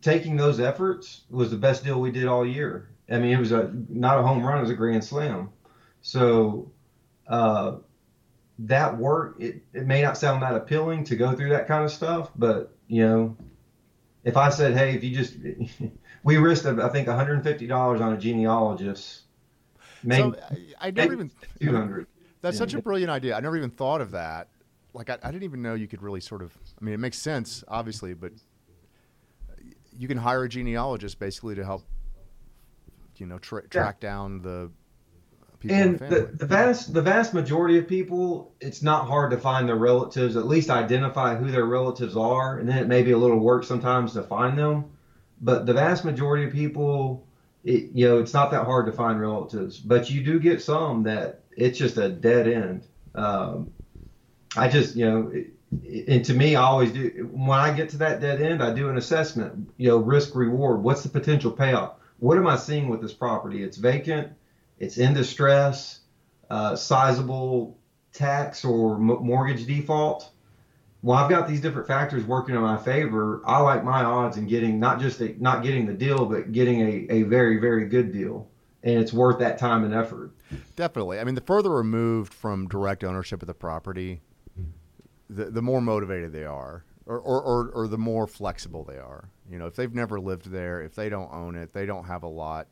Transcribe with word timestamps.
taking 0.00 0.36
those 0.36 0.58
efforts, 0.58 1.22
was 1.28 1.50
the 1.50 1.56
best 1.56 1.84
deal 1.84 2.00
we 2.00 2.10
did 2.10 2.26
all 2.26 2.46
year. 2.46 2.88
I 3.10 3.18
mean, 3.18 3.32
it 3.32 3.38
was 3.38 3.52
a 3.52 3.70
not 3.88 4.18
a 4.18 4.22
home 4.22 4.42
run, 4.42 4.58
it 4.58 4.62
was 4.62 4.70
a 4.70 4.74
grand 4.74 5.04
slam. 5.04 5.50
So 6.00 6.71
uh, 7.32 7.78
that 8.60 8.96
work, 8.96 9.36
it, 9.40 9.62
it 9.72 9.86
may 9.86 10.02
not 10.02 10.16
sound 10.18 10.42
that 10.42 10.54
appealing 10.54 11.02
to 11.04 11.16
go 11.16 11.34
through 11.34 11.48
that 11.48 11.66
kind 11.66 11.82
of 11.84 11.90
stuff, 11.90 12.30
but 12.36 12.76
you 12.86 13.02
know, 13.08 13.36
if 14.22 14.36
I 14.36 14.50
said, 14.50 14.76
hey, 14.76 14.94
if 14.94 15.02
you 15.02 15.16
just, 15.16 15.34
we 16.24 16.36
risked, 16.36 16.66
I 16.66 16.88
think, 16.90 17.08
$150 17.08 18.00
on 18.00 18.12
a 18.12 18.16
genealogist. 18.18 19.22
Maybe, 20.04 20.32
so 20.36 20.56
I, 20.80 20.90
never 20.90 21.12
even 21.14 21.30
200. 21.60 22.06
That's 22.42 22.56
Yeah. 22.56 22.58
such 22.58 22.74
a 22.74 22.82
brilliant 22.82 23.10
idea. 23.10 23.34
I 23.34 23.40
never 23.40 23.56
even 23.56 23.70
thought 23.70 24.00
of 24.00 24.10
that. 24.10 24.48
Like 24.92 25.08
I, 25.08 25.18
I 25.22 25.30
didn't 25.30 25.44
even 25.44 25.62
know 25.62 25.74
you 25.74 25.88
could 25.88 26.02
really 26.02 26.20
sort 26.20 26.42
of. 26.42 26.52
I 26.80 26.84
mean, 26.84 26.92
it 26.92 27.00
makes 27.00 27.18
sense, 27.18 27.64
obviously, 27.66 28.12
but 28.14 28.32
you 29.96 30.06
can 30.06 30.18
hire 30.18 30.44
a 30.44 30.48
genealogist 30.48 31.18
basically 31.18 31.54
to 31.54 31.64
help, 31.64 31.84
you 33.16 33.26
know, 33.26 33.38
tra- 33.38 33.66
track 33.68 34.00
down 34.00 34.42
the 34.42 34.70
people 35.62 35.76
and 35.76 35.98
the 35.98 36.06
the, 36.06 36.20
the 36.36 36.46
vast 36.46 36.92
the 36.92 37.02
vast 37.02 37.32
majority 37.32 37.78
of 37.78 37.86
people 37.86 38.52
it's 38.60 38.82
not 38.82 39.06
hard 39.06 39.30
to 39.30 39.38
find 39.38 39.68
their 39.68 39.76
relatives 39.76 40.36
at 40.36 40.46
least 40.46 40.70
identify 40.70 41.34
who 41.34 41.50
their 41.50 41.64
relatives 41.64 42.16
are 42.16 42.58
and 42.58 42.68
then 42.68 42.78
it 42.78 42.88
may 42.88 43.02
be 43.02 43.12
a 43.12 43.18
little 43.18 43.38
work 43.38 43.64
sometimes 43.64 44.12
to 44.12 44.22
find 44.22 44.58
them. 44.58 44.84
But 45.40 45.66
the 45.66 45.72
vast 45.72 46.04
majority 46.04 46.44
of 46.44 46.52
people 46.52 47.26
it, 47.64 47.90
you 47.94 48.06
know 48.06 48.18
it's 48.18 48.34
not 48.34 48.50
that 48.50 48.64
hard 48.64 48.86
to 48.86 48.92
find 48.92 49.20
relatives. 49.20 49.78
But 49.78 50.10
you 50.10 50.22
do 50.22 50.38
get 50.38 50.60
some 50.60 51.04
that 51.04 51.40
it's 51.56 51.78
just 51.78 51.96
a 51.96 52.08
dead 52.08 52.48
end. 52.48 52.86
Um, 53.14 53.72
i 54.56 54.68
just 54.68 54.96
you 54.96 55.06
know 55.06 55.30
it, 55.32 56.08
and 56.08 56.22
to 56.22 56.34
me 56.34 56.54
i 56.54 56.62
always 56.62 56.92
do 56.92 57.30
when 57.32 57.58
i 57.58 57.72
get 57.72 57.88
to 57.88 57.96
that 57.96 58.20
dead 58.20 58.42
end 58.42 58.62
i 58.62 58.70
do 58.74 58.90
an 58.90 58.98
assessment 58.98 59.70
you 59.78 59.88
know 59.88 59.96
risk 59.96 60.34
reward. 60.34 60.82
What's 60.82 61.02
the 61.02 61.08
potential 61.08 61.50
payoff 61.50 61.94
what 62.22 62.38
am 62.38 62.46
i 62.46 62.54
seeing 62.54 62.88
with 62.88 63.02
this 63.02 63.12
property? 63.12 63.64
It's 63.64 63.76
vacant 63.76 64.32
it's 64.82 64.98
in 64.98 65.14
distress, 65.14 66.00
uh, 66.50 66.74
sizable 66.74 67.78
tax 68.12 68.64
or 68.64 68.96
m- 68.96 69.24
mortgage 69.24 69.64
default. 69.64 70.32
Well, 71.02 71.16
I've 71.16 71.30
got 71.30 71.48
these 71.48 71.60
different 71.60 71.86
factors 71.86 72.24
working 72.24 72.56
in 72.56 72.60
my 72.60 72.76
favor. 72.76 73.42
I 73.46 73.60
like 73.60 73.84
my 73.84 74.02
odds 74.02 74.36
in 74.36 74.48
getting 74.48 74.80
not 74.80 75.00
just 75.00 75.20
a, 75.20 75.40
not 75.40 75.62
getting 75.62 75.86
the 75.86 75.94
deal, 75.94 76.26
but 76.26 76.50
getting 76.50 76.80
a, 76.80 77.06
a 77.10 77.22
very 77.22 77.58
very 77.58 77.86
good 77.86 78.12
deal, 78.12 78.48
and 78.82 78.98
it's 78.98 79.12
worth 79.12 79.38
that 79.38 79.56
time 79.56 79.84
and 79.84 79.94
effort. 79.94 80.32
Definitely. 80.74 81.20
I 81.20 81.24
mean, 81.24 81.36
the 81.36 81.40
further 81.40 81.70
removed 81.70 82.34
from 82.34 82.66
direct 82.66 83.04
ownership 83.04 83.40
of 83.40 83.46
the 83.46 83.54
property, 83.54 84.20
the, 85.30 85.44
the 85.44 85.62
more 85.62 85.80
motivated 85.80 86.32
they 86.32 86.44
are, 86.44 86.84
or, 87.06 87.20
or, 87.20 87.40
or, 87.40 87.68
or 87.70 87.88
the 87.88 87.98
more 87.98 88.26
flexible 88.26 88.84
they 88.84 88.98
are. 88.98 89.30
You 89.48 89.58
know, 89.58 89.66
if 89.66 89.76
they've 89.76 89.94
never 89.94 90.20
lived 90.20 90.50
there, 90.50 90.82
if 90.82 90.94
they 90.96 91.08
don't 91.08 91.32
own 91.32 91.54
it, 91.54 91.72
they 91.72 91.86
don't 91.86 92.04
have 92.04 92.24
a 92.24 92.28
lot 92.28 92.66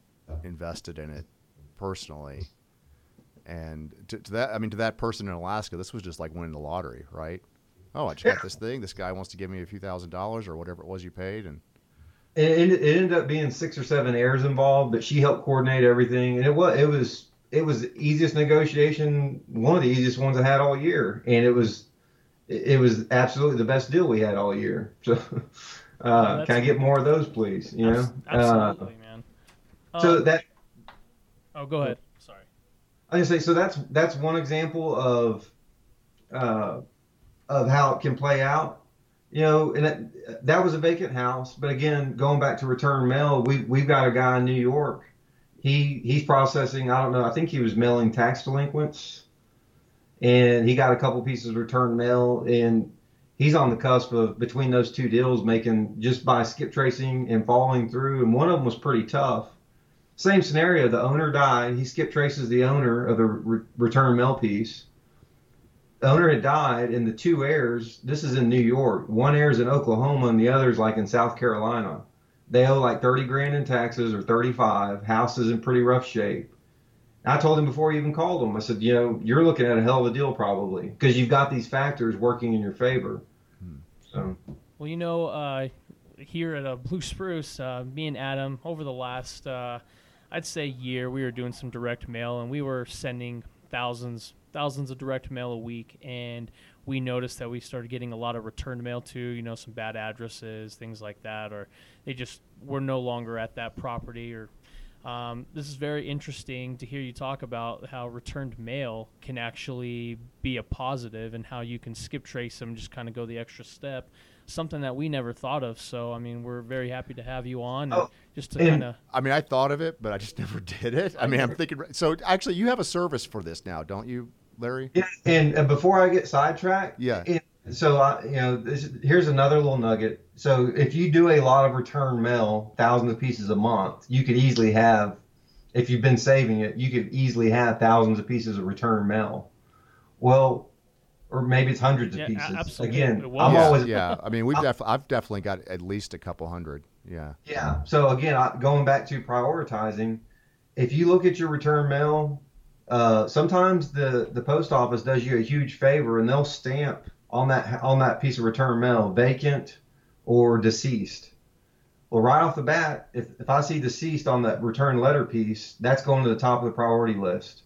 invested 0.45 0.99
in 0.99 1.11
it 1.11 1.25
personally. 1.81 2.43
And 3.47 3.93
to, 4.09 4.19
to 4.19 4.33
that, 4.33 4.51
I 4.51 4.59
mean, 4.59 4.71
to 4.71 4.77
that 4.77 4.99
person 4.99 5.27
in 5.27 5.33
Alaska, 5.33 5.77
this 5.77 5.93
was 5.93 6.03
just 6.03 6.21
like 6.21 6.33
winning 6.35 6.53
the 6.53 6.59
lottery, 6.59 7.07
right? 7.11 7.41
Oh, 7.95 8.07
I 8.07 8.15
just 8.15 8.25
got 8.25 8.43
this 8.43 8.55
thing. 8.55 8.81
This 8.81 8.93
guy 8.93 9.11
wants 9.11 9.31
to 9.31 9.37
give 9.37 9.51
me 9.51 9.63
a 9.63 9.67
few 9.67 9.81
thousand 9.81 10.11
dollars 10.11 10.47
or 10.47 10.57
whatever 10.57 10.83
it 10.83 10.87
was 10.89 11.03
you 11.03 11.11
paid, 11.11 11.47
and 11.47 11.61
It, 12.37 12.45
it, 12.51 12.73
it 12.73 12.97
ended 12.99 13.13
up 13.15 13.27
being 13.27 13.51
six 13.51 13.77
or 13.77 13.83
seven 13.83 14.15
heirs 14.15 14.45
involved, 14.45 14.93
but 14.93 15.03
she 15.03 15.19
helped 15.21 15.45
coordinate 15.45 15.83
everything, 15.83 16.37
and 16.37 16.47
it 16.47 16.55
was 16.55 16.79
it 16.79 16.87
was 16.87 17.27
it 17.51 17.63
was 17.67 17.81
the 17.81 17.93
easiest 17.97 18.37
negotiation, 18.37 19.41
one 19.49 19.75
of 19.75 19.83
the 19.83 19.89
easiest 19.89 20.19
ones 20.19 20.37
I 20.37 20.43
had 20.45 20.61
all 20.61 20.77
year, 20.77 21.25
and 21.27 21.45
it 21.45 21.51
was 21.51 21.87
it 22.47 22.63
it 22.75 22.79
was 22.79 23.07
absolutely 23.11 23.57
the 23.59 23.65
best 23.65 23.91
deal 23.91 24.07
we 24.07 24.21
had 24.21 24.37
all 24.37 24.55
year. 24.55 24.93
So, 25.03 25.15
uh, 26.09 26.23
that's- 26.37 26.47
can 26.47 26.57
I 26.57 26.61
get 26.61 26.79
more 26.79 26.99
of 26.99 27.05
those, 27.05 27.27
please? 27.29 27.75
You 27.75 27.91
know, 27.91 27.99
Abs- 27.99 28.13
Uh, 28.29 28.37
Absolutely, 28.71 28.97
man. 29.03 29.25
so 29.99 30.15
Uh, 30.19 30.21
that 30.23 30.45
oh, 31.61 31.67
go 31.67 31.83
ahead. 31.83 31.99
Sorry. 32.19 32.43
I 33.11 33.19
was 33.19 33.29
gonna 33.29 33.41
say 33.41 33.45
so 33.45 33.55
that's 33.55 33.79
that's 33.91 34.17
one 34.17 34.37
example 34.37 34.95
of 34.95 35.51
uh, 36.33 36.81
of 37.49 37.69
how 37.69 37.95
it 37.95 38.01
can 38.01 38.17
play 38.17 38.41
out. 38.41 38.79
You 39.33 39.43
know, 39.43 39.75
and 39.75 39.85
that, 39.85 40.47
that 40.47 40.65
was 40.65 40.75
a 40.75 40.79
vacant 40.79 41.13
house, 41.13 41.55
but 41.55 41.71
again, 41.71 42.17
going 42.17 42.41
back 42.41 42.59
to 42.59 42.67
return 42.67 43.07
mail, 43.07 43.45
we 43.45 43.59
we've 43.59 43.87
got 43.87 44.09
a 44.09 44.11
guy 44.11 44.39
in 44.39 44.45
New 44.45 44.53
York. 44.53 45.05
He 45.61 46.01
he's 46.05 46.25
processing. 46.25 46.91
I 46.91 47.03
don't 47.03 47.13
know. 47.13 47.25
I 47.25 47.33
think 47.33 47.49
he 47.49 47.61
was 47.61 47.77
mailing 47.77 48.11
tax 48.11 48.43
delinquents, 48.43 49.25
and 50.21 50.69
he 50.69 50.75
got 50.75 50.93
a 50.93 50.97
couple 50.97 51.23
pieces 51.23 51.51
of 51.51 51.57
return 51.57 51.97
mail, 51.97 52.45
and 52.49 52.93
he's 53.37 53.55
on 53.55 53.71
the 53.71 53.77
cusp 53.77 54.13
of 54.13 54.37
between 54.39 54.73
those 54.73 54.91
two 54.91 55.09
deals, 55.09 55.45
making 55.45 56.01
just 56.01 56.25
by 56.25 56.43
skip 56.43 56.73
tracing 56.73 57.31
and 57.31 57.47
following 57.47 57.89
through. 57.89 58.25
And 58.25 58.35
one 58.35 58.49
of 58.49 58.57
them 58.57 58.65
was 58.65 58.75
pretty 58.75 59.05
tough 59.05 59.49
same 60.21 60.43
scenario. 60.43 60.87
The 60.87 61.01
owner 61.01 61.33
died. 61.33 61.79
He 61.79 61.85
skip 61.87 62.13
traces 62.13 62.51
the 62.51 62.65
owner 62.65 63.07
of 63.07 63.17
the 63.17 63.25
re- 63.25 63.65
return 63.79 64.19
mail 64.19 64.35
piece. 64.35 64.85
The 66.01 66.11
owner 66.11 66.29
had 66.29 66.43
died, 66.43 66.91
and 66.91 67.07
the 67.07 67.13
two 67.13 67.43
heirs. 67.43 68.01
This 68.05 68.23
is 68.23 68.37
in 68.37 68.51
New 68.51 68.61
York. 68.61 69.09
One 69.09 69.35
heir 69.35 69.51
is 69.51 69.61
in 69.61 69.69
Oklahoma, 69.69 70.27
and 70.29 70.39
the 70.39 70.51
other's 70.51 70.79
like 70.79 70.99
in 70.99 71.07
South 71.07 71.39
Carolina. 71.39 72.03
They 72.51 72.67
owe 72.67 72.81
like 72.81 73.01
thirty 73.01 73.25
grand 73.25 73.55
in 73.55 73.65
taxes 73.65 74.13
or 74.13 74.21
thirty-five. 74.21 75.05
House 75.05 75.39
is 75.39 75.49
in 75.51 75.63
pretty 75.63 75.81
rough 75.81 76.07
shape. 76.07 76.53
I 77.25 77.39
told 77.39 77.59
him 77.59 77.65
before 77.65 77.91
he 77.91 77.97
even 77.97 78.13
called 78.13 78.43
him. 78.43 78.55
I 78.55 78.61
said, 78.61 78.83
you 78.83 78.93
know, 78.93 79.21
you're 79.25 79.43
looking 79.43 79.65
at 79.65 79.79
a 79.79 79.83
hell 79.83 80.05
of 80.05 80.13
a 80.13 80.15
deal 80.15 80.35
probably 80.35 80.89
because 80.89 81.19
you've 81.19 81.31
got 81.31 81.51
these 81.51 81.67
factors 81.67 82.15
working 82.15 82.53
in 82.53 82.61
your 82.61 82.73
favor. 82.73 83.23
So 84.13 84.37
Well, 84.79 84.89
you 84.89 84.97
know, 84.97 85.27
uh, 85.27 85.69
here 86.19 86.55
at 86.57 86.67
uh, 86.67 86.77
Blue 86.77 87.01
Spruce, 87.01 87.59
uh, 87.61 87.85
me 87.95 88.07
and 88.07 88.19
Adam, 88.19 88.59
over 88.65 88.85
the 88.85 88.93
last, 88.93 89.47
uh, 89.47 89.79
I'd 90.33 90.47
say, 90.47 90.67
year, 90.67 91.11
we 91.11 91.23
were 91.23 91.31
doing 91.31 91.53
some 91.53 91.71
direct 91.71 92.09
mail, 92.09 92.41
and 92.41 92.51
we 92.51 92.63
were 92.63 92.87
sending 92.87 93.43
thousands, 93.71 94.35
thousands 94.53 94.91
of 94.91 94.99
direct 94.99 95.31
mail 95.31 95.53
a 95.53 95.59
week, 95.59 95.99
and 96.03 96.51
we 96.87 97.01
noticed 97.01 97.39
that 97.39 97.51
we 97.51 97.61
started 97.61 97.91
getting 97.91 98.13
a 98.13 98.17
lot 98.17 98.37
of 98.37 98.45
return 98.45 98.83
mail 98.83 99.01
too. 99.01 99.19
You 99.19 99.43
know, 99.43 99.55
some 99.55 99.73
bad 99.73 99.97
addresses, 99.97 100.75
things 100.75 101.03
like 101.03 101.23
that, 101.23 101.53
or 101.53 101.69
they 102.05 102.15
just 102.15 102.41
were 102.65 102.81
no 102.81 103.01
longer 103.01 103.39
at 103.39 103.55
that 103.57 103.77
property, 103.77 104.35
or 104.35 104.49
um, 105.05 105.47
this 105.55 105.67
is 105.67 105.75
very 105.75 106.09
interesting 106.09 106.77
to 106.77 106.87
hear 106.87 107.01
you 107.01 107.13
talk 107.13 107.43
about 107.43 107.87
how 107.87 108.09
returned 108.09 108.59
mail 108.59 109.09
can 109.23 109.39
actually 109.39 110.19
be 110.43 110.59
a 110.59 110.63
positive 110.63 111.33
and 111.33 111.47
how 111.47 111.61
you 111.61 111.79
can 111.79 111.95
skip 111.95 112.25
trace 112.25 112.59
them, 112.59 112.77
just 112.77 112.91
kind 112.91 113.09
of 113.09 113.15
go 113.15 113.25
the 113.25 113.39
extra 113.39 113.65
step. 113.65 114.11
Something 114.51 114.81
that 114.81 114.97
we 114.97 115.09
never 115.09 115.33
thought 115.33 115.63
of. 115.63 115.81
So, 115.81 116.13
I 116.13 116.19
mean, 116.19 116.43
we're 116.43 116.63
very 116.63 116.91
happy 116.91 117.15
to 117.15 117.23
have 117.23 117.47
you 117.47 117.63
on, 117.63 117.85
and 117.85 117.95
Oh, 117.95 118.11
just 118.35 118.53
to 118.53 118.59
and- 118.59 118.69
kind 118.69 118.85
of. 118.85 118.97
I 119.13 119.21
mean, 119.21 119.33
I 119.33 119.41
thought 119.41 119.71
of 119.71 119.81
it, 119.81 120.03
but 120.03 120.13
I 120.13 120.19
just 120.19 120.39
never 120.41 120.59
did 120.61 120.95
it. 120.95 121.15
I 121.21 121.27
mean, 121.27 121.41
I'm 121.41 121.55
thinking. 121.55 121.79
So 121.93 122.17
actually, 122.25 122.55
you 122.57 122.67
have 122.69 122.81
a 122.81 122.85
service 122.85 123.25
for 123.25 123.43
this 123.43 123.65
now, 123.65 123.83
don't 123.83 124.09
you, 124.09 124.29
Larry? 124.59 124.91
Yeah, 124.95 125.05
and, 125.25 125.55
and 125.55 125.69
before 125.69 126.01
I 126.01 126.09
get 126.09 126.27
sidetracked, 126.27 127.01
Yeah. 127.01 127.23
and 127.27 127.41
so 127.71 127.99
I, 127.99 128.25
you 128.25 128.31
know, 128.33 128.57
this, 128.57 128.89
here's 129.03 129.29
another 129.29 129.57
little 129.57 129.79
nugget. 129.79 130.27
So 130.35 130.73
if 130.75 130.95
you 130.95 131.13
do 131.13 131.31
a 131.31 131.41
lot 131.41 131.65
of 131.65 131.75
return 131.77 132.21
mail, 132.21 132.75
thousands 132.77 133.13
of 133.13 133.19
pieces 133.21 133.51
a 133.51 133.57
month, 133.57 134.07
you 134.09 134.25
could 134.25 134.37
easily 134.37 134.73
have, 134.73 135.19
if 135.75 135.89
you've 135.91 136.03
been 136.03 136.17
saving 136.17 136.61
it, 136.61 136.77
you 136.77 136.91
could 136.91 137.13
easily 137.13 137.51
have 137.51 137.79
thousands 137.79 138.19
of 138.19 138.27
pieces 138.27 138.59
of 138.59 138.65
return 138.65 139.07
mail. 139.07 139.51
Well, 140.19 140.70
or 141.31 141.43
maybe 141.43 141.71
it's 141.71 141.81
hundreds 141.81 142.17
Yeah, 142.17 142.25
of 142.25 142.29
pieces. 142.29 142.57
absolutely. 142.57 143.01
Again, 143.01 143.25
I'm 143.25 143.55
yeah, 143.55 143.65
always 143.65 143.87
yeah. 143.87 144.17
I 144.23 144.29
mean, 144.29 144.47
we've 144.47 144.61
def- 144.61 144.83
I've 144.83 145.07
definitely 145.09 145.43
got 145.43 145.61
at 145.69 145.81
least 145.83 146.15
a 146.15 146.19
couple 146.19 146.49
hundred. 146.49 146.85
Yeah. 147.09 147.35
Yeah. 147.45 147.83
So 147.85 148.09
again, 148.09 148.35
I, 148.37 148.57
going 148.61 148.85
back 148.85 149.07
to 149.09 149.23
prioritizing, 149.23 150.19
if 150.77 150.93
you 150.93 151.07
look 151.07 151.25
at 151.25 151.39
your 151.39 151.49
return 151.49 151.89
mail, 151.89 152.43
uh, 152.89 153.27
sometimes 153.29 153.93
the 153.93 154.29
the 154.33 154.43
post 154.43 154.73
office 154.73 155.03
does 155.03 155.25
you 155.25 155.39
a 155.39 155.43
huge 155.43 155.79
favor, 155.79 156.19
and 156.19 156.29
they'll 156.29 156.45
stamp 156.45 157.03
on 157.31 157.49
that 157.49 157.83
on 157.83 157.99
that 158.01 158.21
piece 158.21 158.39
of 158.39 158.45
return 158.45 158.81
mail 158.81 159.11
vacant 159.13 159.79
or 160.27 160.59
deceased. 160.59 161.31
Well, 162.11 162.23
right 162.23 162.43
off 162.43 162.57
the 162.57 162.63
bat, 162.63 163.09
if, 163.13 163.29
if 163.39 163.49
I 163.49 163.61
see 163.61 163.79
deceased 163.79 164.27
on 164.27 164.43
that 164.43 164.61
return 164.63 164.99
letter 164.99 165.25
piece, 165.25 165.77
that's 165.79 166.03
going 166.03 166.25
to 166.25 166.31
the 166.31 166.39
top 166.39 166.59
of 166.61 166.65
the 166.67 166.73
priority 166.73 167.15
list. 167.15 167.63